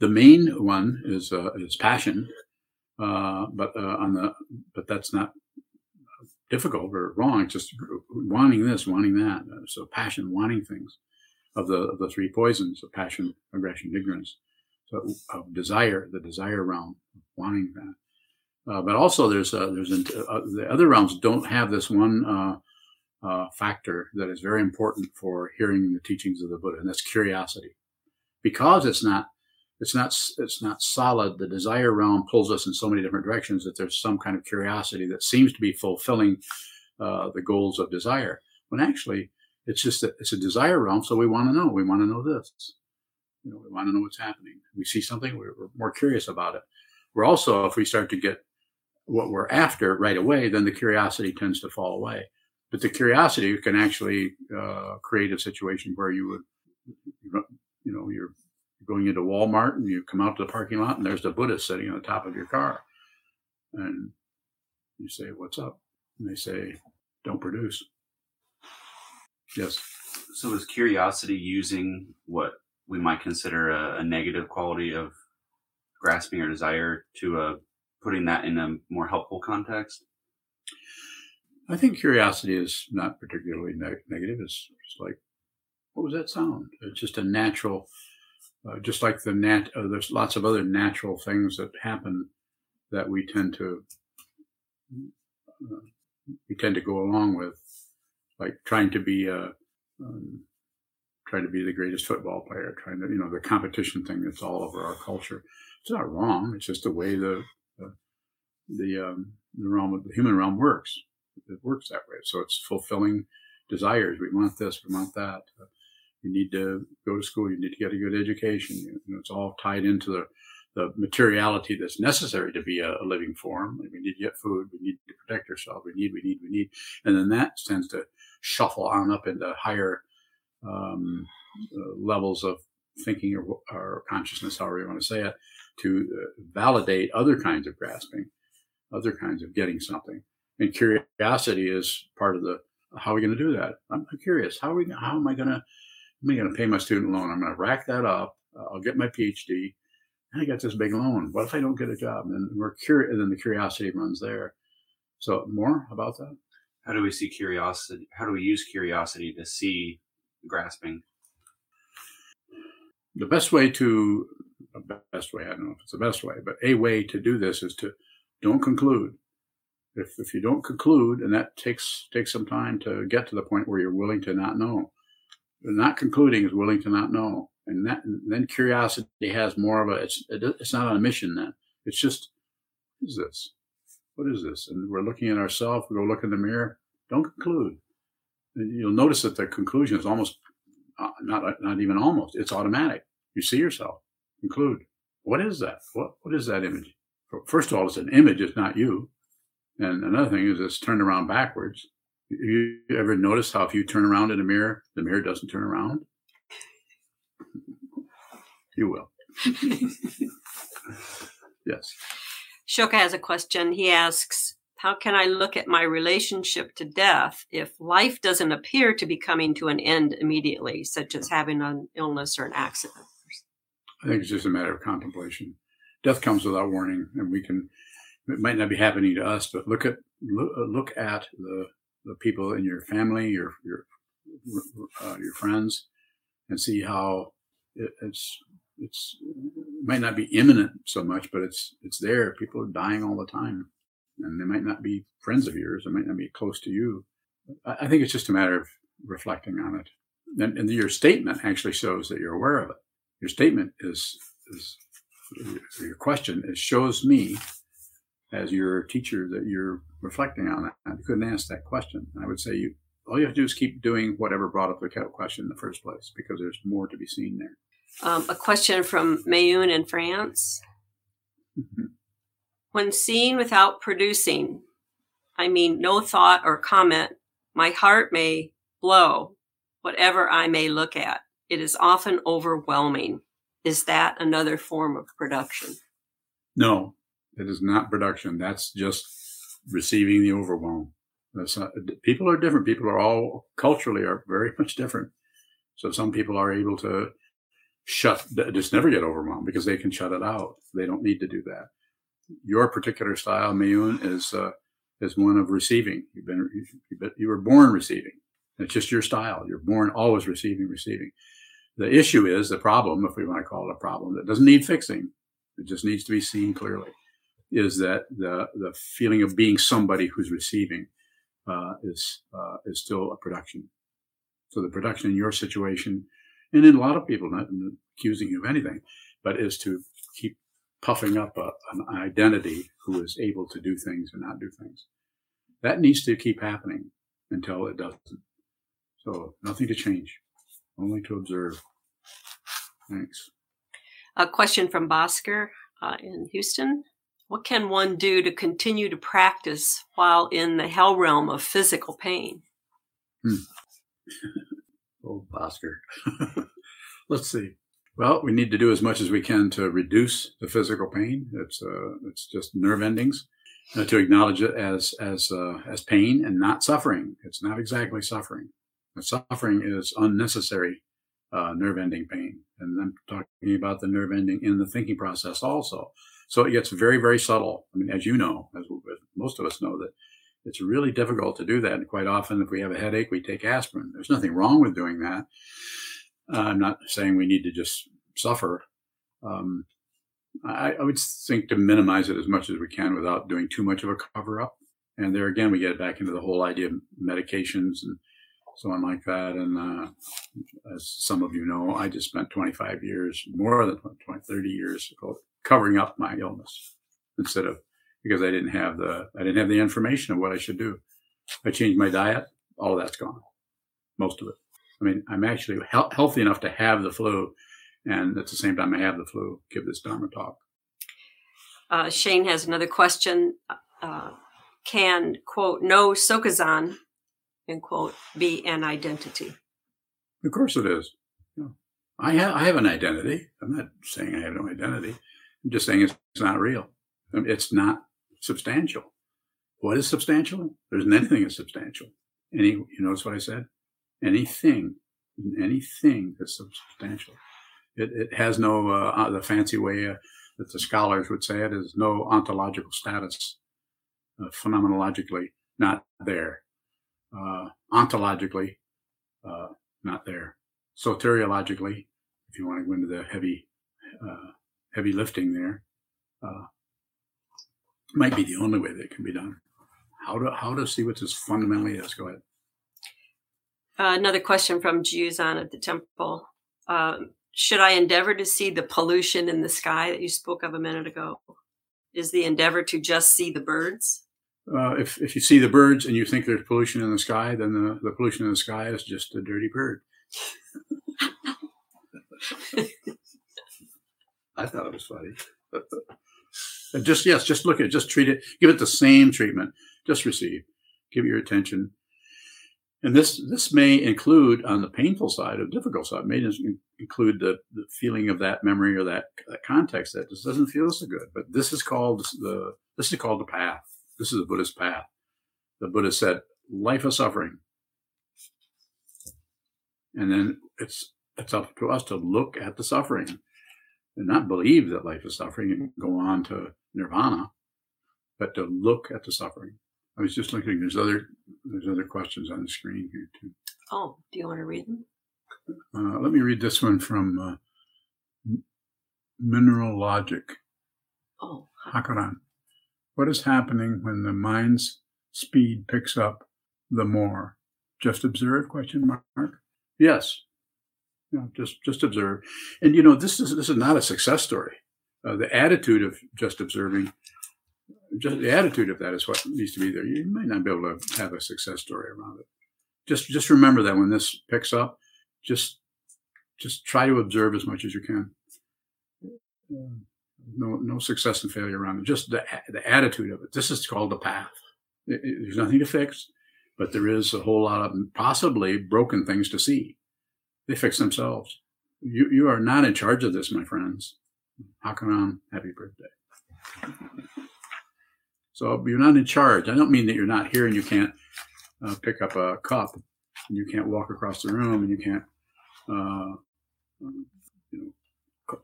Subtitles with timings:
[0.00, 2.28] The main one is uh, is passion,
[3.00, 4.32] uh, but uh, on the
[4.74, 5.32] but that's not
[6.50, 7.42] difficult or wrong.
[7.42, 7.74] It's just
[8.10, 9.42] wanting this, wanting that.
[9.66, 10.98] So passion, wanting things
[11.56, 14.36] of the of the three poisons of passion, aggression, ignorance.
[14.86, 15.02] So
[15.34, 16.96] of desire, the desire realm,
[17.36, 17.94] wanting that.
[18.70, 22.60] Uh, but also there's uh, there's uh, the other realms don't have this one
[23.56, 27.74] factor that is very important for hearing the teachings of the Buddha, and that's curiosity.
[28.42, 29.28] Because it's not
[29.80, 31.38] it's not it's not solid.
[31.38, 34.44] The desire realm pulls us in so many different directions that there's some kind of
[34.44, 36.36] curiosity that seems to be fulfilling
[36.98, 39.30] the goals of desire, when actually
[39.66, 41.68] it's just that it's a desire realm, so we want to know.
[41.68, 42.74] We want to know this.
[43.44, 44.60] You know, we want to know what's happening.
[44.76, 46.62] We see something, we're, we're more curious about it.
[47.14, 48.44] We're also, if we start to get
[49.08, 52.24] what we're after right away, then the curiosity tends to fall away.
[52.70, 56.42] But the curiosity can actually uh, create a situation where you would,
[57.84, 58.34] you know, you're
[58.84, 61.58] going into Walmart and you come out to the parking lot and there's the Buddha
[61.58, 62.82] sitting on the top of your car.
[63.74, 64.10] And
[64.98, 65.80] You say, What's up?
[66.18, 66.74] And they say,
[67.24, 67.82] Don't produce.
[69.56, 69.78] Yes.
[70.34, 72.52] So is curiosity using what
[72.86, 75.12] we might consider a, a negative quality of
[76.00, 77.54] grasping or desire to uh,
[78.02, 80.04] putting that in a more helpful context?
[81.68, 84.38] I think curiosity is not particularly ne- negative.
[84.40, 85.18] It's, it's like,
[85.94, 86.70] what was that sound?
[86.80, 87.88] It's just a natural,
[88.68, 89.70] uh, just like the nat.
[89.74, 92.28] Uh, there's lots of other natural things that happen
[92.90, 93.84] that we tend to
[94.94, 95.76] uh,
[96.48, 97.54] we tend to go along with,
[98.38, 99.52] like trying to be a
[100.00, 100.40] um,
[101.26, 104.42] trying to be the greatest football player, trying to you know the competition thing that's
[104.42, 105.42] all over our culture.
[105.82, 106.54] It's not wrong.
[106.56, 107.42] It's just the way the
[108.68, 110.98] the um, the realm, of the human realm works.
[111.48, 112.18] It works that way.
[112.24, 113.26] So it's fulfilling
[113.68, 114.18] desires.
[114.20, 114.80] We want this.
[114.86, 115.42] We want that.
[116.22, 117.50] You need to go to school.
[117.50, 118.76] You need to get a good education.
[118.76, 120.26] You know, it's all tied into the
[120.78, 123.80] the materiality that's necessary to be a, a, living form.
[123.80, 124.68] We need to get food.
[124.72, 125.84] We need to protect ourselves.
[125.84, 126.70] We need, we need, we need.
[127.04, 128.04] And then that tends to
[128.42, 130.02] shuffle on up into higher
[130.64, 131.26] um,
[131.76, 132.58] uh, levels of
[133.04, 135.34] thinking or, or, consciousness, however you want to say it,
[135.80, 138.26] to uh, validate other kinds of grasping,
[138.92, 140.22] other kinds of getting something.
[140.60, 142.60] And curiosity is part of the
[142.96, 143.74] how are we going to do that?
[143.90, 144.58] I'm curious.
[144.58, 144.90] How are we?
[144.90, 145.62] How am I going to?
[146.22, 147.30] Am I going to pay my student loan?
[147.30, 148.36] I'm going to rack that up.
[148.58, 149.74] Uh, I'll get my PhD
[150.32, 151.30] and I got this big loan.
[151.32, 152.26] What if I don't get a job?
[152.26, 154.54] And we're curious, and then the curiosity runs there.
[155.18, 156.36] So more about that.
[156.82, 158.08] How do we see curiosity?
[158.12, 160.00] How do we use curiosity to see
[160.46, 161.02] grasping?
[163.16, 164.26] The best way to,
[165.12, 167.38] best way, I don't know if it's the best way, but a way to do
[167.38, 167.92] this is to
[168.42, 169.14] don't conclude.
[169.94, 173.42] If, if you don't conclude, and that takes takes some time to get to the
[173.42, 174.92] point where you're willing to not know.
[175.62, 179.88] Not concluding is willing to not know and, that, and then curiosity has more of
[179.88, 181.54] a it's it's not on a mission then.
[181.86, 182.30] It's just
[182.98, 183.50] what is this?
[184.16, 184.68] What is this?
[184.68, 187.78] And we're looking at ourselves we go look in the mirror don't conclude.
[188.56, 190.38] And you'll notice that the conclusion is almost
[190.98, 193.04] uh, not not even almost it's automatic.
[193.34, 194.00] You see yourself
[194.40, 194.84] conclude.
[195.22, 195.80] What is that?
[195.92, 196.94] What what is that image
[197.46, 199.08] first of all it's an image it's not you
[199.78, 201.86] and another thing is it's turned around backwards
[202.30, 205.62] you ever notice how if you turn around in a mirror the mirror doesn't turn
[205.62, 206.00] around
[208.78, 209.10] you will.
[211.66, 211.92] yes.
[212.68, 213.72] Shoka has a question.
[213.72, 218.94] He asks, How can I look at my relationship to death if life doesn't appear
[218.94, 223.04] to be coming to an end immediately, such as having an illness or an accident?
[224.04, 225.56] I think it's just a matter of contemplation.
[226.08, 227.68] Death comes without warning, and we can.
[228.28, 231.66] It might not be happening to us, but look at look, look at the
[232.06, 233.84] the people in your family, your your
[235.02, 235.84] uh, your friends,
[236.48, 237.34] and see how
[237.76, 238.38] it, it's
[238.78, 242.32] it's it might not be imminent so much, but it's it's there.
[242.36, 243.68] People are dying all the time,
[244.18, 245.82] and they might not be friends of yours.
[245.84, 247.04] They might not be close to you.
[247.66, 248.66] I, I think it's just a matter of
[249.04, 249.90] reflecting on it.
[250.42, 252.76] And, and, your statement actually shows that you're aware of it.
[253.20, 254.18] Your statement is
[254.50, 254.78] is
[255.80, 256.42] your question.
[256.48, 257.36] It shows me
[258.32, 260.72] as your teacher that you're reflecting on that.
[260.86, 262.06] You couldn't ask that question.
[262.22, 262.74] I would say you
[263.06, 265.54] all you have to do is keep doing whatever brought up the question in the
[265.54, 267.56] first place because there's more to be seen there.
[268.02, 270.60] Um, a question from Mayun in France.
[271.58, 271.86] Mm-hmm.
[272.72, 274.62] When seeing without producing,
[275.36, 277.12] I mean no thought or comment,
[277.54, 279.36] my heart may blow,
[279.80, 281.20] whatever I may look at.
[281.48, 283.20] It is often overwhelming.
[283.68, 285.76] Is that another form of production?
[286.56, 286.94] No,
[287.36, 288.38] it is not production.
[288.38, 289.06] That's just
[289.70, 290.94] receiving the overwhelm.
[291.34, 291.70] Not,
[292.02, 292.64] people are different.
[292.64, 295.10] People are all culturally are very much different.
[295.76, 297.10] So some people are able to
[297.84, 300.54] shut, just never get overwhelmed because they can shut it out.
[300.72, 301.66] They don't need to do that.
[302.42, 304.52] Your particular style, Mayun, is uh,
[305.02, 306.04] is one of receiving.
[306.14, 306.48] You've been
[307.18, 308.12] you were born receiving.
[308.58, 309.44] It's just your style.
[309.46, 311.10] You're born always receiving, receiving.
[311.78, 314.44] The issue is the problem, if we want to call it a problem, that doesn't
[314.44, 315.10] need fixing.
[315.56, 316.90] It just needs to be seen clearly.
[317.50, 320.88] Is that the the feeling of being somebody who's receiving
[321.50, 323.70] uh, is uh, is still a production.
[324.50, 326.04] So the production in your situation
[326.52, 327.48] and in a lot of people, not
[327.98, 328.80] accusing you of anything,
[329.22, 329.80] but is to
[330.16, 330.36] keep
[330.80, 334.86] puffing up a, an identity who is able to do things and not do things.
[335.62, 336.90] That needs to keep happening
[337.30, 338.00] until it doesn't.
[339.04, 340.18] So nothing to change,
[340.78, 341.62] only to observe.
[342.90, 343.30] Thanks.
[344.16, 345.48] A question from Bosker
[345.82, 346.84] uh, in Houston.
[347.28, 351.94] What can one do to continue to practice while in the hell realm of physical
[351.94, 352.42] pain?
[353.22, 353.36] Hmm.
[355.04, 355.76] Oh, Bosker.
[357.08, 357.52] Let's see.
[357.96, 361.30] Well, we need to do as much as we can to reduce the physical pain.
[361.32, 363.26] It's uh, it's just nerve endings,
[363.74, 367.16] uh, to acknowledge it as as uh, as pain and not suffering.
[367.24, 368.50] It's not exactly suffering.
[369.02, 370.82] Suffering is unnecessary
[371.32, 375.42] uh, nerve ending pain, and I'm talking about the nerve ending in the thinking process
[375.42, 375.92] also.
[376.28, 377.66] So it gets very very subtle.
[377.74, 378.64] I mean, as you know, as
[379.16, 379.90] most of us know, that
[380.44, 381.72] it's really difficult to do that.
[381.74, 383.90] And quite often, if we have a headache, we take aspirin.
[383.92, 385.26] There's nothing wrong with doing that.
[386.32, 388.64] Uh, I'm not saying we need to just suffer.
[389.22, 389.64] Um,
[390.44, 393.62] I, I, would think to minimize it as much as we can without doing too
[393.62, 394.54] much of a cover up.
[394.96, 397.98] And there again, we get back into the whole idea of medications and
[398.58, 399.36] so on like that.
[399.36, 399.88] And uh,
[400.74, 404.92] as some of you know, I just spent 25 years, more than 20, 30 years
[405.44, 406.74] covering up my illness
[407.18, 407.58] instead of
[408.02, 410.78] because I didn't have the I didn't have the information of what I should do.
[411.44, 412.24] I changed my diet,
[412.58, 413.20] all that's gone,
[413.98, 414.34] most of it.
[414.80, 417.34] I mean, I'm actually he- healthy enough to have the flu,
[417.84, 419.40] and at the same time, I have the flu.
[419.50, 420.38] Give this Dharma talk.
[421.70, 423.34] Uh, Shane has another question.
[423.82, 424.10] Uh,
[424.64, 426.76] can quote no Sokuzan
[427.48, 429.34] end quote be an identity?
[430.24, 430.90] Of course it is.
[432.00, 433.26] I have I have an identity.
[433.42, 434.94] I'm not saying I have no identity.
[435.44, 436.68] I'm just saying it's, it's not real.
[437.12, 437.82] It's not
[438.20, 438.92] substantial.
[439.60, 440.50] What is substantial?
[440.70, 441.88] There isn't anything that's substantial.
[442.32, 443.46] Any, you notice what I said?
[444.04, 444.76] Anything,
[445.40, 447.14] anything that's substantial.
[447.76, 449.94] It, it has no, uh, uh, the fancy way uh,
[450.38, 453.38] that the scholars would say it is no ontological status,
[454.22, 456.42] uh, phenomenologically not there,
[457.16, 458.56] uh, ontologically
[459.28, 459.48] uh,
[459.84, 460.36] not there,
[460.76, 461.86] soteriologically,
[462.30, 463.46] if you want to go into the heavy,
[464.74, 465.62] heavy lifting there,
[467.94, 469.36] might be the only way that it can be done.
[470.06, 471.94] How to how to see what this fundamentally is?
[471.94, 472.20] Go ahead.
[473.78, 476.26] Uh, another question from Juzan at the temple.
[476.66, 476.96] Uh,
[477.32, 480.58] should I endeavor to see the pollution in the sky that you spoke of a
[480.58, 481.20] minute ago?
[481.94, 484.04] Is the endeavor to just see the birds?
[484.56, 487.34] Uh, if, if you see the birds and you think there's pollution in the sky,
[487.34, 489.82] then the, the pollution in the sky is just a dirty bird.
[494.36, 495.10] I thought it was funny.
[496.82, 499.54] Just yes, just look at it, just treat it, give it the same treatment,
[499.86, 500.42] just receive,
[500.92, 501.70] give it your attention.
[502.82, 506.22] And this this may include on the painful side, of difficult side, may
[506.78, 510.70] include the, the feeling of that memory or that, that context that just doesn't feel
[510.70, 511.08] so good.
[511.14, 513.64] But this is called the this is called the path.
[513.98, 514.84] This is the Buddhist path.
[515.60, 517.38] The Buddha said, life is suffering.
[519.94, 523.18] And then it's it's up to us to look at the suffering
[523.96, 527.32] and not believe that life is suffering and go on to nirvana,
[528.20, 529.54] but to look at the suffering.
[529.98, 530.60] I was just looking.
[530.60, 531.08] There's other
[531.44, 533.30] there's other questions on the screen here too.
[533.72, 534.84] Oh, do you want to read them?
[535.74, 538.34] Uh, let me read this one from uh,
[539.18, 540.22] Mineral Logic.
[541.20, 542.16] Oh, Hakuran.
[542.98, 544.80] What is happening when the mind's
[545.12, 546.28] speed picks up
[546.68, 547.36] the more?
[547.80, 548.48] Just observe?
[548.48, 549.34] Question mark.
[549.78, 550.24] Yes.
[551.36, 552.22] Just just observe.
[552.60, 554.56] And you know this is this is not a success story
[555.06, 556.92] uh, the attitude of just observing,
[557.98, 559.84] just the attitude of that is what needs to be there.
[559.84, 562.26] You might not be able to have a success story around it.
[562.86, 564.78] Just just remember that when this picks up,
[565.24, 565.58] just
[566.38, 568.10] just try to observe as much as you can.
[569.50, 569.84] Uh,
[570.36, 571.84] no no success and failure around it.
[571.84, 573.32] Just the the attitude of it.
[573.32, 574.30] This is called the path.
[574.86, 576.08] It, it, there's nothing to fix,
[576.56, 579.76] but there is a whole lot of possibly broken things to see.
[580.46, 581.40] They fix themselves.
[581.80, 583.96] You you are not in charge of this, my friends.
[584.64, 585.84] Hakuran, happy birthday.
[588.32, 589.48] So you're not in charge.
[589.48, 590.92] I don't mean that you're not here and you can't
[591.66, 592.72] uh, pick up a cup
[593.28, 595.02] and you can't walk across the room and you can't,
[595.68, 596.14] uh,
[596.80, 596.94] you
[597.52, 597.72] know,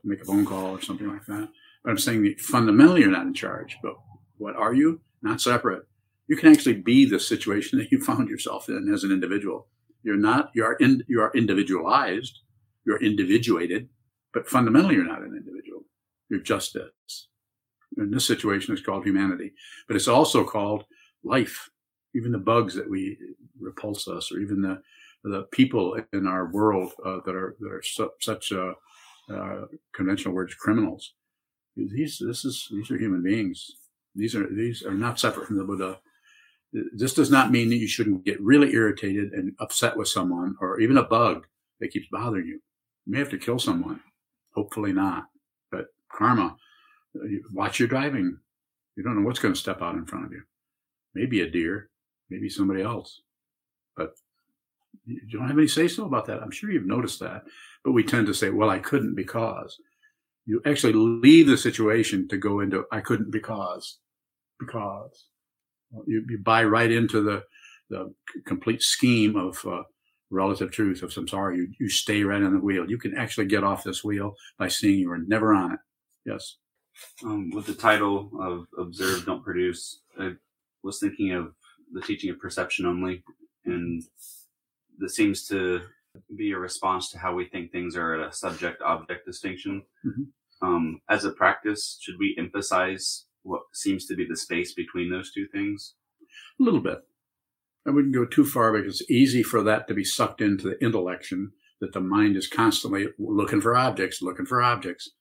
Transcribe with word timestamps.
make 0.03 0.21
a 0.21 0.25
phone 0.25 0.45
call 0.45 0.71
or 0.71 0.81
something 0.81 1.07
like 1.07 1.25
that. 1.27 1.47
But 1.85 1.91
I'm 1.91 1.97
saying 1.99 2.23
that 2.23 2.41
fundamentally 2.41 3.01
you're 3.01 3.11
not 3.11 3.27
in 3.27 3.33
charge. 3.35 3.77
But 3.83 3.93
what 4.39 4.55
are 4.55 4.73
you? 4.73 5.01
Not 5.21 5.39
separate. 5.39 5.83
You 6.27 6.35
can 6.35 6.51
actually 6.51 6.81
be 6.81 7.05
the 7.05 7.19
situation 7.19 7.77
that 7.79 7.91
you 7.91 8.03
found 8.03 8.27
yourself 8.27 8.67
in 8.69 8.91
as 8.91 9.03
an 9.03 9.11
individual. 9.11 9.67
You're 10.03 10.17
not. 10.17 10.49
You 10.55 10.65
are 10.65 10.73
in. 10.73 11.03
You 11.07 11.21
are 11.21 11.31
individualized. 11.35 12.39
You're 12.85 13.01
individuated. 13.03 13.87
But 14.33 14.49
fundamentally, 14.49 14.95
you're 14.95 15.05
not 15.05 15.21
an 15.21 15.35
individual. 15.37 15.83
You're 16.29 16.41
just 16.41 16.73
this. 16.73 17.27
In 17.97 18.11
this 18.11 18.27
situation, 18.27 18.73
it's 18.73 18.83
called 18.83 19.05
humanity, 19.05 19.53
but 19.87 19.95
it's 19.95 20.07
also 20.07 20.43
called 20.43 20.83
life. 21.23 21.69
Even 22.13 22.31
the 22.31 22.37
bugs 22.37 22.73
that 22.75 22.89
we 22.89 23.17
repulse 23.59 24.07
us, 24.07 24.31
or 24.31 24.39
even 24.39 24.61
the 24.61 24.81
the 25.23 25.43
people 25.51 25.99
in 26.13 26.27
our 26.27 26.47
world 26.47 26.91
uh, 27.05 27.19
that 27.25 27.35
are 27.35 27.55
that 27.59 27.71
are 27.71 27.83
su- 27.83 28.11
such 28.19 28.51
uh, 28.51 28.73
uh, 29.31 29.65
conventional 29.93 30.33
words 30.33 30.55
criminals. 30.55 31.13
These 31.75 32.21
this 32.25 32.45
is 32.45 32.67
these 32.71 32.89
are 32.91 32.97
human 32.97 33.23
beings. 33.23 33.71
These 34.15 34.35
are 34.35 34.47
these 34.53 34.83
are 34.83 34.93
not 34.93 35.19
separate 35.19 35.47
from 35.47 35.57
the 35.57 35.63
Buddha. 35.63 35.99
This 36.93 37.13
does 37.13 37.31
not 37.31 37.51
mean 37.51 37.69
that 37.69 37.77
you 37.77 37.87
shouldn't 37.87 38.25
get 38.25 38.41
really 38.41 38.73
irritated 38.73 39.31
and 39.33 39.53
upset 39.59 39.95
with 39.95 40.07
someone, 40.07 40.55
or 40.59 40.79
even 40.79 40.97
a 40.97 41.03
bug 41.03 41.47
that 41.79 41.91
keeps 41.91 42.07
bothering 42.11 42.47
you. 42.47 42.53
You 43.05 43.13
may 43.13 43.19
have 43.19 43.29
to 43.29 43.37
kill 43.37 43.59
someone 43.59 44.01
Hopefully 44.55 44.93
not. 44.93 45.25
But 45.71 45.87
karma, 46.11 46.55
watch 47.51 47.79
your 47.79 47.89
driving. 47.89 48.37
You 48.95 49.03
don't 49.03 49.19
know 49.19 49.25
what's 49.25 49.39
going 49.39 49.53
to 49.53 49.59
step 49.59 49.81
out 49.81 49.95
in 49.95 50.05
front 50.05 50.25
of 50.25 50.31
you. 50.31 50.41
Maybe 51.13 51.41
a 51.41 51.49
deer, 51.49 51.89
maybe 52.29 52.49
somebody 52.49 52.81
else. 52.81 53.21
But 53.97 54.15
you 55.05 55.19
don't 55.37 55.47
have 55.47 55.57
any 55.57 55.67
say 55.67 55.87
so 55.87 56.05
about 56.05 56.25
that. 56.27 56.41
I'm 56.41 56.51
sure 56.51 56.71
you've 56.71 56.85
noticed 56.85 57.19
that. 57.19 57.43
But 57.83 57.91
we 57.91 58.03
tend 58.03 58.27
to 58.27 58.33
say, 58.33 58.49
well, 58.49 58.69
I 58.69 58.79
couldn't 58.79 59.15
because. 59.15 59.77
You 60.45 60.61
actually 60.65 60.93
leave 60.93 61.47
the 61.47 61.57
situation 61.57 62.27
to 62.27 62.37
go 62.37 62.59
into, 62.59 62.85
I 62.91 63.01
couldn't 63.01 63.31
because. 63.31 63.97
because 64.59 65.25
you, 66.07 66.25
you 66.29 66.39
buy 66.39 66.63
right 66.63 66.91
into 66.91 67.21
the 67.21 67.43
the 67.89 68.13
complete 68.45 68.81
scheme 68.81 69.35
of 69.35 69.63
uh, 69.65 69.83
relative 70.31 70.71
truth 70.71 71.03
of 71.03 71.11
samsara. 71.11 71.55
You 71.55 71.67
you 71.79 71.89
stay 71.89 72.23
right 72.23 72.41
on 72.41 72.53
the 72.53 72.59
wheel. 72.59 72.89
You 72.89 72.97
can 72.97 73.15
actually 73.17 73.45
get 73.45 73.63
off 73.63 73.83
this 73.83 74.03
wheel 74.03 74.35
by 74.57 74.67
seeing 74.67 74.99
you 74.99 75.09
were 75.09 75.19
never 75.19 75.53
on 75.53 75.73
it. 75.73 75.79
Yes. 76.25 76.57
Um, 77.23 77.51
with 77.51 77.65
the 77.65 77.73
title 77.73 78.31
of 78.39 78.67
"Observe, 78.77 79.25
Don't 79.25 79.43
Produce," 79.43 80.01
I 80.19 80.33
was 80.83 80.99
thinking 80.99 81.31
of 81.33 81.53
the 81.93 82.01
teaching 82.01 82.29
of 82.29 82.39
perception 82.39 82.85
only, 82.85 83.23
and 83.65 84.03
that 84.99 85.09
seems 85.09 85.47
to 85.47 85.81
be 86.35 86.51
a 86.51 86.57
response 86.57 87.11
to 87.11 87.19
how 87.19 87.33
we 87.33 87.45
think 87.45 87.71
things 87.71 87.95
are 87.95 88.15
at 88.15 88.27
a 88.27 88.35
subject-object 88.35 89.25
distinction. 89.25 89.83
Mm-hmm. 90.05 90.67
Um, 90.67 91.01
as 91.09 91.25
a 91.25 91.31
practice, 91.31 91.97
should 92.01 92.15
we 92.19 92.35
emphasize 92.37 93.25
what 93.43 93.61
seems 93.73 94.05
to 94.07 94.15
be 94.15 94.25
the 94.27 94.37
space 94.37 94.73
between 94.73 95.11
those 95.11 95.31
two 95.31 95.47
things? 95.51 95.95
A 96.59 96.63
little 96.63 96.79
bit. 96.79 96.99
I 97.87 97.91
wouldn't 97.91 98.15
go 98.15 98.25
too 98.25 98.45
far 98.45 98.73
because 98.73 99.01
it's 99.01 99.11
easy 99.11 99.43
for 99.43 99.61
that 99.63 99.87
to 99.87 99.93
be 99.93 100.03
sucked 100.03 100.41
into 100.41 100.69
the 100.69 100.83
intellection 100.83 101.51
that 101.81 101.93
the 101.93 102.01
mind 102.01 102.35
is 102.35 102.47
constantly 102.47 103.07
looking 103.19 103.61
for 103.61 103.75
objects, 103.75 104.21
looking 104.21 104.45
for 104.45 104.61
objects. 104.61 105.11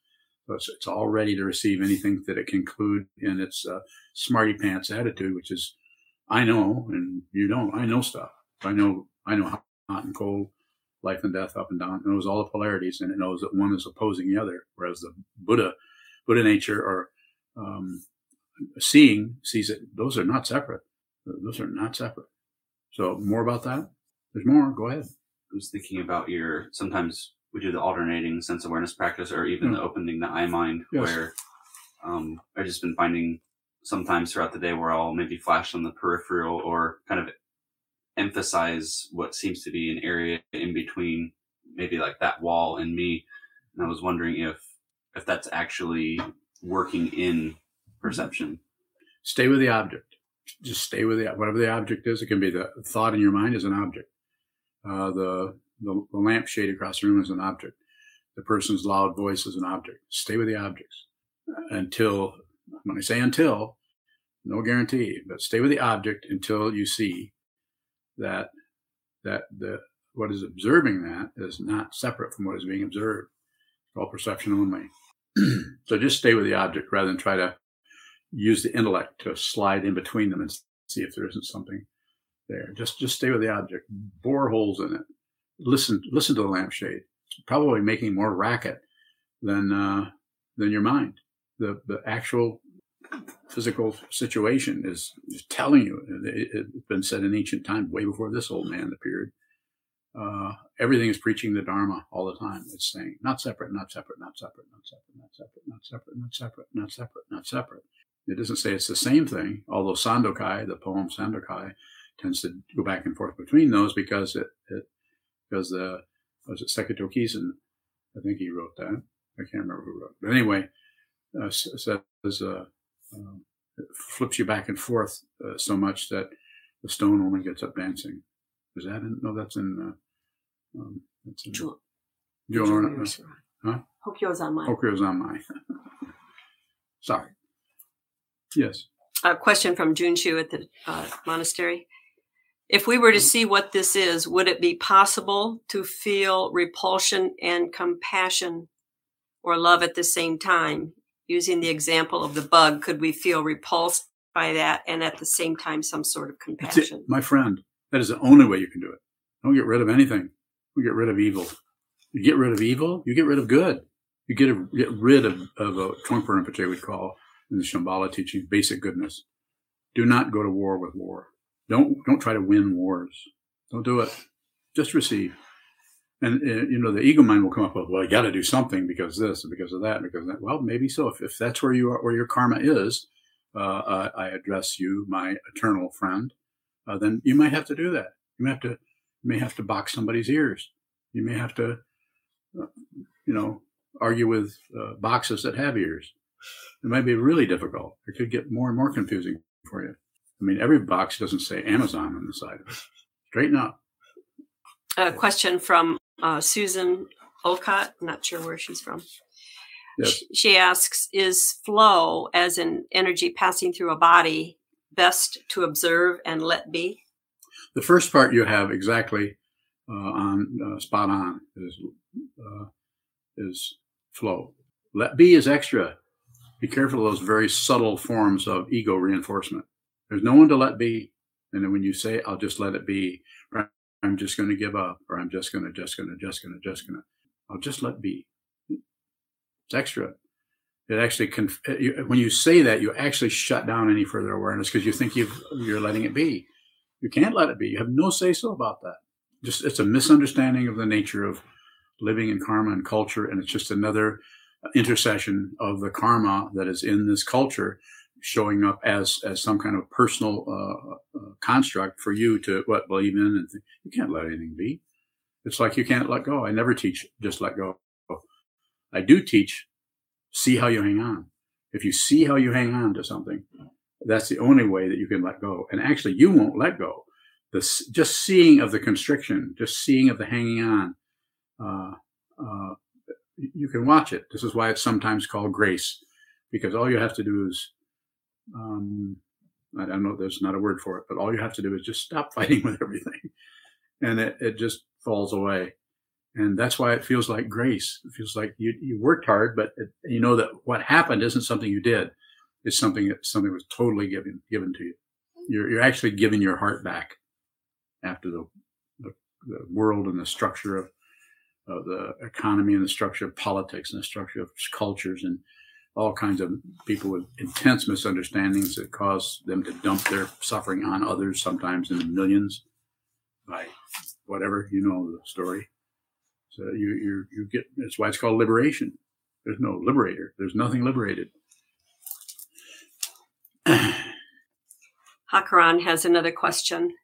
So 0.46 0.54
it's, 0.54 0.68
it's 0.68 0.87
all 0.87 1.09
ready 1.09 1.35
to 1.37 1.44
receive 1.44 1.83
anything 1.83 2.22
that 2.26 2.38
it 2.38 2.46
can 2.46 2.61
include 2.61 3.07
in 3.18 3.40
its 3.40 3.66
uh, 3.66 3.80
smarty 4.14 4.54
pants 4.54 4.90
attitude, 4.90 5.35
which 5.35 5.50
is, 5.50 5.74
I 6.28 6.44
know 6.44 6.87
and 6.90 7.22
you 7.33 7.48
don't. 7.48 7.74
I 7.74 7.85
know 7.87 8.00
stuff. 8.00 8.30
I 8.62 8.72
know. 8.72 9.09
I 9.26 9.37
know 9.37 9.61
hot 9.90 10.04
and 10.04 10.14
cold, 10.14 10.48
life 11.04 11.22
and 11.24 11.32
death, 11.32 11.56
up 11.56 11.70
and 11.70 11.78
down. 11.78 12.00
It 12.00 12.06
knows 12.08 12.26
all 12.26 12.38
the 12.38 12.50
polarities, 12.50 13.00
and 13.00 13.10
it 13.12 13.18
knows 13.18 13.40
that 13.42 13.54
one 13.54 13.74
is 13.74 13.86
opposing 13.86 14.28
the 14.28 14.40
other. 14.40 14.64
Whereas 14.76 15.00
the 15.00 15.12
Buddha, 15.38 15.74
Buddha 16.26 16.42
nature, 16.42 16.80
or 16.82 17.10
um, 17.56 18.02
seeing 18.78 19.36
sees 19.42 19.70
it. 19.70 19.80
Those 19.96 20.18
are 20.18 20.24
not 20.24 20.46
separate. 20.46 20.82
Those 21.26 21.60
are 21.60 21.66
not 21.66 21.94
separate. 21.96 22.26
So 22.92 23.18
more 23.20 23.42
about 23.42 23.62
that. 23.64 23.88
There's 24.32 24.46
more. 24.46 24.70
Go 24.72 24.88
ahead. 24.88 25.04
I 25.52 25.54
was 25.54 25.70
thinking 25.70 26.00
about 26.00 26.28
your 26.28 26.66
sometimes 26.72 27.32
we 27.52 27.60
do 27.60 27.70
the 27.70 27.80
alternating 27.80 28.42
sense 28.42 28.64
awareness 28.64 28.94
practice 28.94 29.30
or 29.30 29.44
even 29.46 29.70
Yeah. 29.70 29.76
the 29.78 29.82
opening 29.82 30.18
the 30.18 30.26
eye 30.26 30.46
mind 30.46 30.84
Yes. 30.92 31.02
where 31.02 31.34
um, 32.02 32.40
I've 32.56 32.66
just 32.66 32.82
been 32.82 32.96
finding 32.96 33.40
sometimes 33.84 34.32
throughout 34.32 34.52
the 34.52 34.58
day 34.58 34.72
where 34.72 34.90
I'll 34.90 35.14
maybe 35.14 35.36
flash 35.38 35.74
on 35.74 35.82
the 35.84 35.92
peripheral 35.92 36.58
or 36.60 36.98
kind 37.08 37.20
of 37.20 37.28
emphasize 38.16 39.09
what 39.12 39.35
seems 39.35 39.62
to 39.62 39.70
be 39.70 39.90
an 39.90 40.05
area 40.05 40.40
in 40.53 40.72
between 40.72 41.33
maybe 41.74 41.98
like 41.98 42.18
that 42.20 42.40
wall 42.40 42.79
and 42.79 42.94
me. 42.94 43.24
And 43.77 43.85
I 43.85 43.88
was 43.88 44.03
wondering 44.03 44.40
if 44.40 44.64
if 45.16 45.24
that's 45.24 45.48
actually 45.53 46.20
working 46.62 47.09
in 47.12 47.57
perception. 48.00 48.59
Stay 49.22 49.48
with 49.48 49.61
the 49.61 49.68
object. 49.68 50.16
Just 50.62 50.83
stay 50.83 51.05
with 51.05 51.18
the 51.18 51.27
whatever 51.31 51.59
the 51.59 51.70
object 51.70 52.07
is. 52.07 52.22
It 52.22 52.27
can 52.27 52.40
be 52.40 52.50
the 52.50 52.70
thought 52.85 53.14
in 53.14 53.20
your 53.20 53.33
mind 53.33 53.55
is 53.55 53.64
an 53.64 53.72
object. 53.72 54.11
Uh, 54.88 55.11
the, 55.11 55.57
the 55.81 56.07
the 56.12 56.18
lampshade 56.18 56.70
across 56.70 57.00
the 57.00 57.09
room 57.09 57.22
is 57.22 57.31
an 57.31 57.40
object. 57.40 57.74
The 58.37 58.42
person's 58.42 58.85
loud 58.85 59.16
voice 59.16 59.46
is 59.46 59.57
an 59.57 59.64
object. 59.64 59.98
Stay 60.11 60.37
with 60.37 60.48
the 60.48 60.57
objects 60.57 61.07
until 61.70 62.35
when 62.85 62.98
I 62.98 63.00
say 63.00 63.20
until, 63.20 63.77
no 64.44 64.62
guarantee, 64.62 65.20
but 65.27 65.40
stay 65.40 65.61
with 65.61 65.70
the 65.70 65.81
object 65.81 66.27
until 66.29 66.74
you 66.74 66.87
see 66.87 67.33
that 68.18 68.48
that 69.24 69.42
the 69.59 69.81
what 70.14 70.31
is 70.31 70.42
observing 70.42 71.03
that 71.03 71.31
is 71.37 71.61
not 71.61 71.94
separate 71.94 72.33
from 72.35 72.44
what 72.44 72.57
is 72.57 72.64
being 72.64 72.85
observed. 72.85 73.29
It's 73.29 73.94
called 73.94 74.12
perception 74.12 74.53
only. 74.53 74.88
so 75.87 75.98
just 75.98 76.18
stay 76.18 76.35
with 76.35 76.44
the 76.44 76.55
object 76.55 76.92
rather 76.92 77.09
than 77.09 77.16
try 77.16 77.37
to 77.37 77.57
use 78.33 78.62
the 78.62 78.77
intellect 78.77 79.20
to 79.22 79.35
slide 79.37 79.85
in 79.85 79.94
between 79.94 80.31
them 80.31 80.40
and 80.40 80.53
see 80.88 81.03
if 81.03 81.14
there 81.14 81.29
isn't 81.29 81.44
something 81.44 81.85
there. 82.48 82.72
Just 82.74 82.98
just 82.98 83.16
stay 83.16 83.31
with 83.31 83.40
the 83.40 83.50
object. 83.50 83.87
Bore 84.22 84.48
holes 84.50 84.81
in 84.81 84.94
it. 84.94 85.03
Listen 85.59 86.00
listen 86.11 86.35
to 86.37 86.42
the 86.42 86.48
lampshade. 86.48 87.03
It's 87.27 87.44
probably 87.46 87.81
making 87.81 88.14
more 88.14 88.35
racket 88.35 88.81
than 89.42 89.72
uh, 89.72 90.11
than 90.57 90.70
your 90.70 90.81
mind. 90.81 91.14
The 91.59 91.81
the 91.87 92.00
actual 92.07 92.61
physical 93.54 93.96
situation 94.10 94.82
is, 94.84 95.14
is 95.28 95.44
telling 95.48 95.82
you. 95.82 96.02
It, 96.24 96.48
it's 96.52 96.86
been 96.88 97.02
said 97.02 97.24
in 97.24 97.34
ancient 97.34 97.64
time, 97.64 97.90
way 97.90 98.04
before 98.04 98.30
this 98.30 98.50
old 98.50 98.70
man 98.70 98.92
appeared. 98.94 99.32
Uh, 100.18 100.52
everything 100.78 101.08
is 101.08 101.18
preaching 101.18 101.54
the 101.54 101.62
Dharma 101.62 102.06
all 102.12 102.26
the 102.26 102.38
time. 102.38 102.64
It's 102.72 102.92
saying 102.92 103.16
not 103.22 103.40
separate, 103.40 103.72
not 103.72 103.90
separate, 103.90 104.20
not 104.20 104.36
separate, 104.36 104.66
not 104.70 104.84
separate, 104.84 105.16
not 105.16 105.30
separate, 105.32 105.66
not 105.66 105.84
separate, 105.84 106.16
not 106.16 106.34
separate, 106.34 106.68
not 106.72 106.92
separate, 106.92 107.24
not 107.30 107.46
separate. 107.46 107.82
It 108.26 108.38
doesn't 108.38 108.56
say 108.56 108.72
it's 108.72 108.86
the 108.86 108.96
same 108.96 109.26
thing, 109.26 109.64
although 109.68 109.92
Sandokai, 109.92 110.66
the 110.66 110.76
poem 110.76 111.08
Sandokai, 111.10 111.74
tends 112.18 112.42
to 112.42 112.60
go 112.76 112.84
back 112.84 113.06
and 113.06 113.16
forth 113.16 113.36
between 113.36 113.70
those 113.70 113.92
because 113.92 114.36
it, 114.36 114.46
it 114.70 114.84
because 115.50 115.70
the 115.70 116.02
was 116.46 116.62
it 116.62 116.68
Sekito 116.68 117.12
Kisen, 117.12 117.50
I 118.16 118.20
think 118.20 118.38
he 118.38 118.50
wrote 118.50 118.76
that. 118.76 119.02
I 119.38 119.42
can't 119.42 119.64
remember 119.64 119.82
who 119.84 120.00
wrote. 120.00 120.10
it. 120.10 120.16
But 120.22 120.30
anyway, 120.30 120.68
uh, 121.42 121.50
says 121.50 122.42
uh, 122.42 122.64
uh, 123.14 123.37
it 123.79 123.87
flips 124.16 124.38
you 124.38 124.44
back 124.44 124.68
and 124.68 124.79
forth 124.79 125.20
uh, 125.44 125.57
so 125.57 125.77
much 125.77 126.09
that 126.11 126.29
the 126.83 126.88
stone 126.88 127.20
only 127.20 127.42
gets 127.42 127.62
up 127.62 127.74
dancing. 127.77 128.22
Is 128.77 128.85
that 128.85 128.96
in? 129.03 129.18
No, 129.22 129.35
that's 129.35 129.57
in. 129.57 129.94
Uh, 130.77 130.81
um, 130.81 131.00
that's 131.24 131.46
in. 131.46 131.53
Jewel- 131.53 131.81
Jewel- 132.50 133.07
Huh? 133.64 133.79
Hokyo 134.00 134.33
Zanmai. 134.33 134.68
Okyo's 134.68 135.00
on 135.00 135.18
my. 135.18 135.38
Sorry. 137.00 137.31
Yes. 138.55 138.85
A 139.24 139.35
question 139.35 139.74
from 139.74 139.94
Junshu 139.94 140.38
at 140.38 140.50
the 140.50 140.68
uh, 140.87 141.07
monastery. 141.27 141.87
If 142.68 142.87
we 142.87 142.98
were 142.98 143.12
to 143.12 143.20
see 143.20 143.44
what 143.46 143.72
this 143.72 143.96
is, 143.96 144.29
would 144.29 144.48
it 144.48 144.61
be 144.61 144.74
possible 144.74 145.62
to 145.68 145.83
feel 145.85 146.53
repulsion 146.53 147.35
and 147.42 147.72
compassion 147.72 148.68
or 149.42 149.57
love 149.57 149.83
at 149.83 149.94
the 149.94 150.05
same 150.05 150.38
time? 150.38 150.92
Using 151.26 151.60
the 151.60 151.68
example 151.68 152.22
of 152.22 152.34
the 152.34 152.42
bug, 152.42 152.82
could 152.82 153.00
we 153.00 153.12
feel 153.12 153.42
repulsed 153.42 154.04
by 154.34 154.52
that 154.52 154.82
and 154.87 155.02
at 155.02 155.18
the 155.18 155.26
same 155.26 155.56
time 155.56 155.82
some 155.82 156.04
sort 156.04 156.30
of 156.30 156.38
compassion? 156.38 157.04
my 157.08 157.20
friend. 157.20 157.62
That 157.92 158.00
is 158.00 158.08
the 158.08 158.18
only 158.18 158.44
way 158.44 158.58
you 158.58 158.66
can 158.66 158.80
do 158.80 158.92
it. 158.92 158.98
Don't 159.42 159.54
get 159.54 159.66
rid 159.66 159.80
of 159.80 159.88
anything. 159.88 160.30
We 160.74 160.82
get 160.82 160.94
rid 160.94 161.08
of 161.08 161.18
evil. 161.18 161.46
You 162.12 162.22
get 162.22 162.37
rid 162.37 162.52
of 162.52 162.60
evil, 162.60 163.02
you 163.06 163.14
get 163.14 163.26
rid 163.26 163.38
of 163.38 163.48
good. 163.48 163.80
You 164.28 164.34
get, 164.37 164.48
a, 164.48 164.66
get 164.74 164.90
rid 164.92 165.26
of, 165.26 165.48
of 165.58 165.78
a 165.78 165.90
Trungpa 166.06 166.26
Rinpoche 166.26 166.68
would 166.68 166.80
call 166.80 167.16
in 167.50 167.58
the 167.58 167.64
Shambhala 167.64 168.10
teaching 168.10 168.46
basic 168.48 168.80
goodness. 168.80 169.24
Do 169.94 170.06
not 170.06 170.30
go 170.30 170.42
to 170.42 170.48
war 170.48 170.78
with 170.78 170.94
war. 170.94 171.28
Don't 171.68 171.98
don't 172.06 172.20
try 172.20 172.32
to 172.32 172.40
win 172.40 172.76
wars. 172.76 173.16
Don't 173.70 173.82
do 173.82 174.00
it. 174.00 174.10
Just 174.74 174.94
receive. 174.94 175.34
And 176.22 176.40
uh, 176.42 176.66
you 176.66 176.79
know 176.79 176.92
the 176.92 177.00
ego 177.00 177.22
mind 177.22 177.42
will 177.42 177.50
come 177.50 177.64
up 177.64 177.77
with, 177.77 177.88
well, 177.90 178.03
I 178.03 178.07
got 178.07 178.22
to 178.22 178.33
do 178.33 178.42
something 178.42 178.87
because 178.87 179.18
this, 179.18 179.44
and 179.44 179.50
because 179.50 179.72
of 179.72 179.83
that, 179.83 179.96
and 179.96 180.05
because 180.05 180.22
of 180.22 180.29
that. 180.29 180.40
Well, 180.40 180.61
maybe 180.61 180.88
so. 180.88 181.09
If, 181.09 181.20
if 181.20 181.37
that's 181.38 181.62
where 181.62 181.72
you 181.72 181.90
are, 181.90 182.03
where 182.03 182.14
your 182.14 182.27
karma 182.27 182.59
is, 182.61 183.09
uh, 183.55 183.59
uh, 183.59 184.11
I 184.16 184.29
address 184.29 184.79
you, 184.79 185.05
my 185.09 185.37
eternal 185.55 185.90
friend. 185.90 186.33
Uh, 186.87 186.98
then 186.98 187.22
you 187.24 187.35
might 187.35 187.53
have 187.53 187.64
to 187.66 187.74
do 187.74 187.90
that. 187.92 188.09
You 188.38 188.44
may 188.44 188.50
have 188.50 188.61
to, 188.61 188.68
you 188.70 188.79
may 189.22 189.38
have 189.38 189.57
to 189.57 189.62
box 189.62 189.92
somebody's 189.92 190.29
ears. 190.29 190.70
You 191.12 191.24
may 191.24 191.35
have 191.35 191.55
to, 191.55 191.79
uh, 192.61 192.66
you 193.27 193.35
know, 193.35 193.62
argue 194.00 194.29
with 194.29 194.57
uh, 194.79 194.94
boxes 194.94 195.42
that 195.42 195.57
have 195.57 195.77
ears. 195.77 196.12
It 196.83 196.88
might 196.88 197.07
be 197.07 197.14
really 197.14 197.46
difficult. 197.46 197.96
It 198.07 198.16
could 198.18 198.31
get 198.31 198.50
more 198.50 198.68
and 198.68 198.77
more 198.77 198.92
confusing 198.92 199.40
for 199.70 199.83
you. 199.83 199.94
I 200.40 200.44
mean, 200.44 200.61
every 200.61 200.81
box 200.81 201.18
doesn't 201.18 201.40
say 201.40 201.62
Amazon 201.62 202.16
on 202.16 202.27
the 202.27 202.35
side 202.35 202.61
of 202.61 202.68
it. 202.68 202.77
Straighten 203.29 203.57
up. 203.57 203.81
A 204.96 205.12
question 205.12 205.59
from 205.59 205.96
uh, 206.24 206.40
Susan 206.40 207.06
Olcott. 207.44 207.94
Not 208.00 208.24
sure 208.24 208.44
where 208.44 208.58
she's 208.58 208.80
from. 208.80 209.02
Yes. 209.98 210.24
She 210.32 210.56
asks, 210.56 211.08
is 211.12 211.60
flow 211.64 212.28
as 212.34 212.58
an 212.58 212.84
energy 212.90 213.30
passing 213.30 213.72
through 213.72 213.92
a 213.92 213.96
body 213.96 214.58
best 214.92 215.38
to 215.50 215.62
observe 215.62 216.18
and 216.26 216.42
let 216.42 216.72
be? 216.72 217.00
The 217.76 217.82
first 217.82 218.10
part 218.10 218.32
you 218.32 218.44
have 218.44 218.72
exactly 218.72 219.36
uh, 219.88 219.92
on 219.92 220.59
uh, 220.64 220.80
spot 220.80 221.11
on 221.11 221.40
is 221.57 221.78
uh, 222.40 222.64
is 223.36 223.78
flow. 224.12 224.53
Let 224.94 225.16
be 225.16 225.34
is 225.34 225.46
extra. 225.46 225.96
Be 226.61 226.68
careful 226.68 227.07
of 227.07 227.12
those 227.12 227.26
very 227.26 227.49
subtle 227.49 227.96
forms 227.96 228.49
of 228.49 228.72
ego 228.72 228.94
reinforcement. 228.94 229.64
There's 230.09 230.22
no 230.22 230.34
one 230.34 230.49
to 230.49 230.57
let 230.57 230.78
be, 230.78 231.12
and 231.53 231.62
then 231.62 231.72
when 231.72 231.82
you 231.82 231.92
say, 231.92 232.22
"I'll 232.26 232.38
just 232.38 232.61
let 232.61 232.74
it 232.74 232.86
be," 232.86 233.22
"I'm 234.05 234.16
just 234.16 234.36
going 234.36 234.48
to 234.48 234.57
give 234.57 234.76
up," 234.76 234.98
or 235.09 235.18
"I'm 235.18 235.30
just 235.30 235.52
going 235.52 235.64
to, 235.64 235.72
just 235.72 235.96
going 235.96 236.09
to, 236.09 236.16
just 236.16 236.42
going 236.42 236.52
to, 236.52 236.68
just 236.68 236.86
going 236.86 237.00
to," 237.00 237.05
I'll 237.50 237.61
just 237.61 237.82
let 237.82 238.00
be. 238.00 238.26
It's 238.68 239.74
extra. 239.74 240.12
It 240.88 240.98
actually, 240.98 241.28
conf- 241.28 241.61
you, 241.80 242.05
when 242.07 242.18
you 242.18 242.28
say 242.28 242.62
that, 242.62 242.82
you 242.82 242.94
actually 242.94 243.30
shut 243.30 243.66
down 243.66 243.90
any 243.90 244.05
further 244.05 244.32
awareness 244.32 244.68
because 244.68 244.84
you 244.84 244.92
think 244.92 245.16
you've, 245.16 245.42
you're 245.57 245.80
letting 245.80 246.05
it 246.05 246.12
be. 246.12 246.46
You 247.00 247.09
can't 247.09 247.34
let 247.34 247.48
it 247.48 247.59
be. 247.59 247.68
You 247.68 247.78
have 247.78 247.88
no 247.88 248.11
say 248.11 248.34
so 248.34 248.52
about 248.52 248.82
that. 248.82 248.96
Just 249.42 249.64
it's 249.64 249.78
a 249.78 249.84
misunderstanding 249.84 250.68
of 250.68 250.76
the 250.76 250.86
nature 250.86 251.24
of 251.24 251.42
living 252.00 252.28
in 252.28 252.40
karma 252.44 252.72
and 252.72 252.84
culture, 252.84 253.24
and 253.24 253.42
it's 253.42 253.52
just 253.52 253.70
another 253.70 254.20
intercession 254.74 255.52
of 255.61 255.80
the 255.80 255.90
karma 255.90 256.50
that 256.55 256.68
is 256.68 256.82
in 256.82 257.07
this 257.07 257.22
culture, 257.22 257.78
showing 258.25 258.64
up 258.64 258.81
as 258.85 259.20
as 259.22 259.43
some 259.43 259.59
kind 259.59 259.77
of 259.77 259.91
personal 259.91 260.47
uh, 260.49 261.18
uh, 261.18 261.33
construct 261.41 262.01
for 262.01 262.12
you 262.12 262.39
to 262.39 262.62
what 262.64 262.89
believe 262.89 263.14
in 263.14 263.20
and 263.20 263.51
think. 263.51 263.62
you 263.85 263.91
can't 263.91 264.11
let 264.11 264.25
anything 264.25 264.55
be. 264.57 264.81
It's 265.45 265.61
like 265.61 265.77
you 265.77 265.85
can't 265.85 266.09
let 266.09 266.25
go. 266.25 266.47
I 266.47 266.51
never 266.51 266.72
teach 266.72 267.07
just 267.20 267.43
let 267.43 267.55
go. 267.55 267.79
I 268.95 269.03
do 269.03 269.20
teach 269.22 269.66
see 270.31 270.57
how 270.57 270.68
you 270.68 270.83
hang 270.83 271.01
on. 271.01 271.27
If 271.75 271.85
you 271.85 271.93
see 271.93 272.25
how 272.25 272.37
you 272.37 272.53
hang 272.53 272.72
on 272.72 272.95
to 272.95 273.05
something, 273.05 273.43
that's 274.07 274.31
the 274.31 274.39
only 274.39 274.66
way 274.66 274.89
that 274.89 274.97
you 274.97 275.07
can 275.07 275.22
let 275.22 275.43
go. 275.43 275.66
And 275.70 275.83
actually, 275.83 276.14
you 276.14 276.31
won't 276.31 276.57
let 276.57 276.79
go. 276.79 277.05
The 277.53 277.61
just 277.93 278.25
seeing 278.25 278.61
of 278.61 278.72
the 278.72 278.81
constriction, 278.81 279.55
just 279.59 279.85
seeing 279.85 280.09
of 280.09 280.16
the 280.16 280.25
hanging 280.25 280.62
on, 280.62 280.95
uh, 281.62 281.93
uh, 282.43 282.75
you 283.37 283.68
can 283.68 283.85
watch 283.85 284.14
it. 284.14 284.25
This 284.33 284.45
is 284.45 284.55
why 284.55 284.70
it's 284.70 284.83
sometimes 284.83 285.27
called 285.27 285.53
grace, 285.53 286.03
because 286.51 286.75
all 286.75 286.91
you 286.91 286.99
have 286.99 287.14
to 287.16 287.22
do 287.22 287.49
is, 287.49 287.72
um, 288.55 289.16
I 289.78 289.86
don't 289.86 290.03
know, 290.03 290.16
there's 290.16 290.42
not 290.42 290.55
a 290.55 290.59
word 290.59 290.80
for 290.80 290.99
it, 290.99 291.05
but 291.09 291.18
all 291.18 291.32
you 291.32 291.40
have 291.40 291.55
to 291.55 291.62
do 291.62 291.74
is 291.74 291.82
just 291.82 292.03
stop 292.03 292.32
fighting 292.34 292.62
with 292.62 292.80
everything, 292.82 293.20
and 294.03 294.20
it, 294.20 294.36
it 294.40 294.59
just 294.59 294.84
falls 295.05 295.32
away. 295.32 295.74
And 296.36 296.59
that's 296.59 296.80
why 296.80 296.95
it 296.95 297.05
feels 297.05 297.28
like 297.28 297.49
grace. 297.49 298.01
It 298.05 298.12
feels 298.12 298.34
like 298.34 298.55
you, 298.59 298.74
you 298.82 299.01
worked 299.01 299.26
hard, 299.26 299.55
but 299.55 299.70
it, 299.76 299.90
you 300.05 300.18
know 300.18 300.34
that 300.34 300.49
what 300.64 300.82
happened 300.82 301.22
isn't 301.22 301.42
something 301.42 301.70
you 301.70 301.80
did. 301.80 302.11
It's 302.64 302.78
something 302.78 303.09
that 303.09 303.24
something 303.24 303.53
was 303.53 303.66
totally 303.66 304.09
given 304.09 304.42
given 304.51 304.72
to 304.74 304.84
you. 304.84 304.95
You're, 305.49 305.70
you're 305.70 305.82
actually 305.82 306.12
giving 306.12 306.42
your 306.42 306.57
heart 306.57 306.82
back 306.82 307.14
after 308.03 308.30
the, 308.30 308.47
the, 309.01 309.12
the 309.47 309.59
world 309.70 310.07
and 310.07 310.18
the 310.18 310.26
structure 310.26 310.76
of, 310.76 310.90
of 311.68 311.84
the 311.84 312.14
economy 312.22 312.74
and 312.74 312.84
the 312.84 312.88
structure 312.88 313.26
of 313.26 313.36
politics 313.36 313.92
and 313.92 314.01
the 314.01 314.05
structure 314.05 314.40
of 314.40 314.51
cultures 314.72 315.24
and 315.24 315.38
all 315.97 316.12
kinds 316.12 316.40
of 316.40 316.53
people 316.86 317.11
with 317.11 317.24
intense 317.38 317.86
misunderstandings 317.86 318.74
that 318.74 318.90
cause 318.90 319.42
them 319.47 319.62
to 319.62 319.72
dump 319.74 320.03
their 320.09 320.28
suffering 320.40 320.84
on 320.84 321.05
others, 321.05 321.40
sometimes 321.40 321.90
in 321.90 321.99
the 321.99 322.05
millions 322.05 322.64
by 323.47 323.66
whatever, 324.26 324.68
you 324.72 324.80
know 324.80 325.11
the 325.11 325.18
story. 325.24 325.68
So 326.51 326.64
you 326.72 326.95
you 326.95 327.24
you 327.32 327.49
get 327.51 327.64
that's 327.76 327.99
why 327.99 328.09
it's 328.09 328.18
called 328.18 328.38
liberation. 328.38 328.97
There's 329.45 329.61
no 329.61 329.80
liberator. 329.84 330.34
There's 330.38 330.55
nothing 330.55 330.84
liberated. 330.84 331.30
Hakuran 335.32 335.82
has 335.82 336.05
another 336.05 336.32
question. 336.32 336.95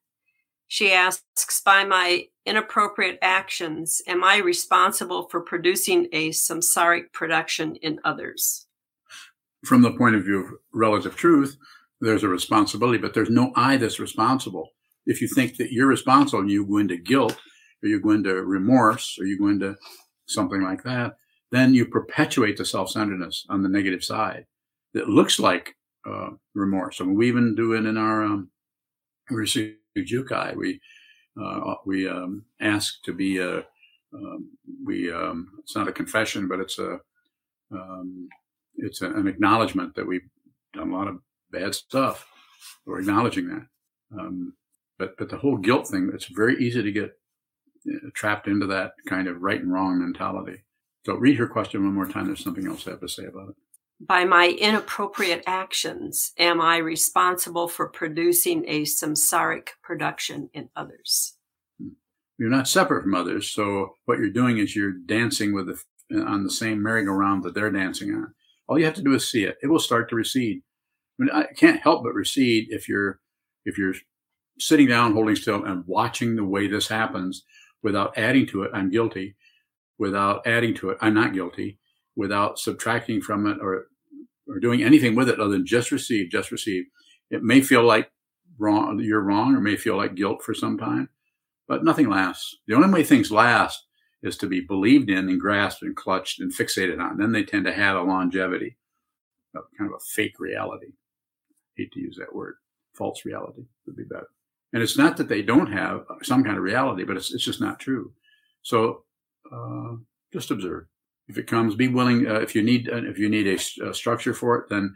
She 0.68 0.93
asks, 0.93 1.61
by 1.62 1.84
my 1.84 2.28
inappropriate 2.47 3.18
actions, 3.20 4.01
am 4.07 4.22
I 4.22 4.36
responsible 4.36 5.28
for 5.28 5.41
producing 5.41 6.07
a 6.12 6.30
samsaric 6.30 7.12
production 7.12 7.74
in 7.76 7.99
others? 8.05 8.66
From 9.64 9.82
the 9.82 9.92
point 9.92 10.16
of 10.16 10.24
view 10.24 10.44
of 10.44 10.52
relative 10.72 11.16
truth, 11.16 11.56
there's 12.00 12.22
a 12.22 12.28
responsibility, 12.28 12.98
but 12.98 13.12
there's 13.12 13.30
no 13.30 13.52
I 13.56 13.76
that's 13.76 14.00
responsible. 14.00 14.70
If 15.06 15.20
you 15.20 15.28
think 15.28 15.56
that 15.56 15.72
you're 15.72 15.86
responsible 15.86 16.40
and 16.40 16.50
you 16.50 16.66
go 16.66 16.78
into 16.78 16.96
guilt, 16.96 17.36
or 17.82 17.88
you 17.88 18.00
go 18.00 18.11
into 18.11 18.34
remorse, 18.34 19.16
or 19.18 19.26
you 19.26 19.38
go 19.38 19.48
into 19.48 19.76
something 20.26 20.62
like 20.62 20.82
that, 20.84 21.16
then 21.50 21.74
you 21.74 21.84
perpetuate 21.84 22.56
the 22.56 22.64
self-centeredness 22.64 23.46
on 23.48 23.62
the 23.62 23.68
negative 23.68 24.04
side. 24.04 24.46
That 24.94 25.08
looks 25.08 25.38
like 25.38 25.76
uh, 26.08 26.30
remorse. 26.54 27.00
I 27.00 27.04
mean, 27.04 27.16
we 27.16 27.28
even 27.28 27.54
do 27.54 27.74
it 27.74 27.86
in 27.86 27.96
our 27.96 28.24
um, 28.24 28.50
Jukai. 29.30 30.56
We 30.56 30.80
uh, 31.40 31.74
we 31.86 32.08
um, 32.08 32.44
ask 32.61 33.02
to 33.04 33.12
be 33.12 33.38
a 33.38 33.64
um, 34.12 34.50
we 34.84 35.12
um, 35.12 35.52
it's 35.58 35.76
not 35.76 35.88
a 35.88 35.92
confession, 35.92 36.48
but 36.48 36.61
it's 36.61 36.78
a 36.78 36.98
um, 37.72 38.28
it's 38.83 39.03
a, 39.03 39.07
an 39.07 39.28
acknowledgement 39.28 39.95
that 39.95 40.07
we've 40.07 40.28
done 40.72 40.91
a 40.91 40.97
lot 40.97 41.09
of 41.09 41.18
bad 41.51 41.74
stuff. 41.74 42.26
We're 42.87 43.01
acknowledging 43.01 43.49
that. 43.49 43.66
Um, 44.18 44.55
but 44.99 45.16
but 45.16 45.28
the 45.28 45.39
whole 45.39 45.57
guilt 45.57 45.89
thing, 45.89 46.11
it's 46.12 46.26
very 46.26 46.57
easy 46.59 46.83
to 46.83 46.93
get 46.93 47.16
trapped 48.14 48.47
into 48.47 48.66
that 48.66 48.93
kind 49.09 49.28
of 49.28 49.41
right 49.41 49.61
and 49.61 49.72
wrong 49.72 50.01
mentality. 50.01 50.64
So 51.07 51.14
read 51.14 51.39
her 51.39 51.47
question 51.47 51.83
one 51.83 51.95
more 51.95 52.07
time. 52.07 52.26
There's 52.26 52.45
something 52.45 52.66
else 52.66 52.87
I 52.87 52.91
have 52.91 53.01
to 53.01 53.09
say 53.09 53.24
about 53.24 53.51
it. 53.51 53.55
By 54.01 54.24
my 54.24 54.49
inappropriate 54.49 55.45
actions, 55.47 56.33
am 56.39 56.61
I 56.61 56.78
responsible 56.78 57.68
for 57.68 57.89
producing 57.89 58.64
a 58.66 58.83
samsaric 58.83 59.68
production 59.83 60.51
in 60.53 60.70
others? 60.74 61.37
You're 62.39 62.51
not 62.51 62.68
separate 62.68 63.03
from 63.03 63.14
others. 63.14 63.51
So 63.51 63.95
what 64.07 64.18
you're 64.18 64.31
doing 64.31 64.59
is 64.59 64.74
you're 64.74 64.93
dancing 64.93 65.55
with 65.55 65.66
the, 65.66 66.22
on 66.22 66.45
the 66.45 66.51
same 66.51 66.83
merry-go-round 66.83 67.43
that 67.45 67.55
they're 67.55 67.70
dancing 67.70 68.14
on. 68.14 68.35
All 68.71 68.79
you 68.79 68.85
have 68.85 68.95
to 68.95 69.03
do 69.03 69.14
is 69.14 69.29
see 69.29 69.43
it. 69.43 69.59
It 69.64 69.66
will 69.66 69.81
start 69.81 70.09
to 70.09 70.16
recede. 70.16 70.62
I 71.18 71.23
mean, 71.23 71.31
I 71.35 71.53
can't 71.57 71.81
help 71.81 72.05
but 72.05 72.14
recede 72.14 72.68
if 72.71 72.89
you're 72.89 73.18
if 73.64 73.77
you're 73.77 73.95
sitting 74.61 74.87
down, 74.87 75.12
holding 75.12 75.35
still, 75.35 75.64
and 75.64 75.85
watching 75.87 76.37
the 76.37 76.45
way 76.45 76.68
this 76.68 76.87
happens 76.87 77.43
without 77.83 78.16
adding 78.16 78.47
to 78.47 78.62
it, 78.62 78.71
I'm 78.73 78.89
guilty. 78.89 79.35
Without 79.99 80.47
adding 80.47 80.75
to 80.77 80.91
it, 80.91 80.99
I'm 81.01 81.14
not 81.14 81.35
guilty. 81.35 81.79
Without 82.14 82.61
subtracting 82.61 83.21
from 83.21 83.49
it 83.49 83.59
or 83.61 83.89
or 84.47 84.61
doing 84.61 84.85
anything 84.85 85.16
with 85.16 85.29
it 85.29 85.41
other 85.41 85.51
than 85.51 85.66
just 85.66 85.91
receive, 85.91 86.31
just 86.31 86.53
receive. 86.53 86.85
It 87.29 87.43
may 87.43 87.62
feel 87.62 87.83
like 87.83 88.12
wrong, 88.57 89.01
you're 89.01 89.21
wrong, 89.21 89.57
or 89.57 89.61
may 89.61 89.77
feel 89.77 89.97
like 89.97 90.14
guilt 90.14 90.43
for 90.45 90.55
some 90.55 90.79
time, 90.79 91.09
but 91.66 91.85
nothing 91.85 92.09
lasts. 92.09 92.57
The 92.68 92.75
only 92.75 92.89
way 92.89 93.03
things 93.03 93.33
last 93.33 93.85
is 94.23 94.37
to 94.39 94.47
be 94.47 94.61
believed 94.61 95.11
in 95.11 95.29
and 95.29 95.41
grasped 95.41 95.83
and 95.83 95.97
clutched 95.97 96.41
and 96.41 96.55
fixated 96.55 97.01
on. 97.01 97.16
Then 97.16 97.33
they 97.33 97.43
tend 97.43 97.64
to 97.66 97.73
have 97.73 97.97
a 97.97 98.03
longevity, 98.03 98.77
a 99.55 99.61
kind 99.79 99.91
of 99.91 99.97
a 99.97 100.05
fake 100.14 100.39
reality. 100.39 100.89
I 100.89 101.83
hate 101.83 101.93
to 101.93 102.01
use 102.01 102.16
that 102.18 102.35
word. 102.35 102.57
False 102.95 103.25
reality 103.25 103.62
would 103.87 103.97
be 103.97 104.05
better. 104.05 104.29
And 104.73 104.83
it's 104.83 104.99
not 104.99 105.16
that 105.16 105.29
they 105.29 105.43
don't 105.43 105.73
have 105.73 106.05
some 106.23 106.45
kind 106.45 106.57
of 106.57 106.62
reality, 106.62 107.05
but 107.05 107.16
it's, 107.16 107.33
it's 107.33 107.45
just 107.45 107.61
not 107.61 107.81
true. 107.81 108.12
So 108.62 109.05
uh, 109.53 109.97
just 110.33 110.51
observe. 110.51 110.85
If 111.29 111.39
it 111.39 111.47
comes, 111.47 111.75
be 111.75 111.89
willing. 111.89 112.27
Uh, 112.27 112.41
if 112.41 112.55
you 112.55 112.62
need 112.62 112.89
uh, 112.89 113.05
if 113.05 113.18
you 113.18 113.29
need 113.29 113.47
a, 113.47 113.89
a 113.89 113.95
structure 113.95 114.35
for 114.35 114.59
it, 114.59 114.68
then 114.68 114.95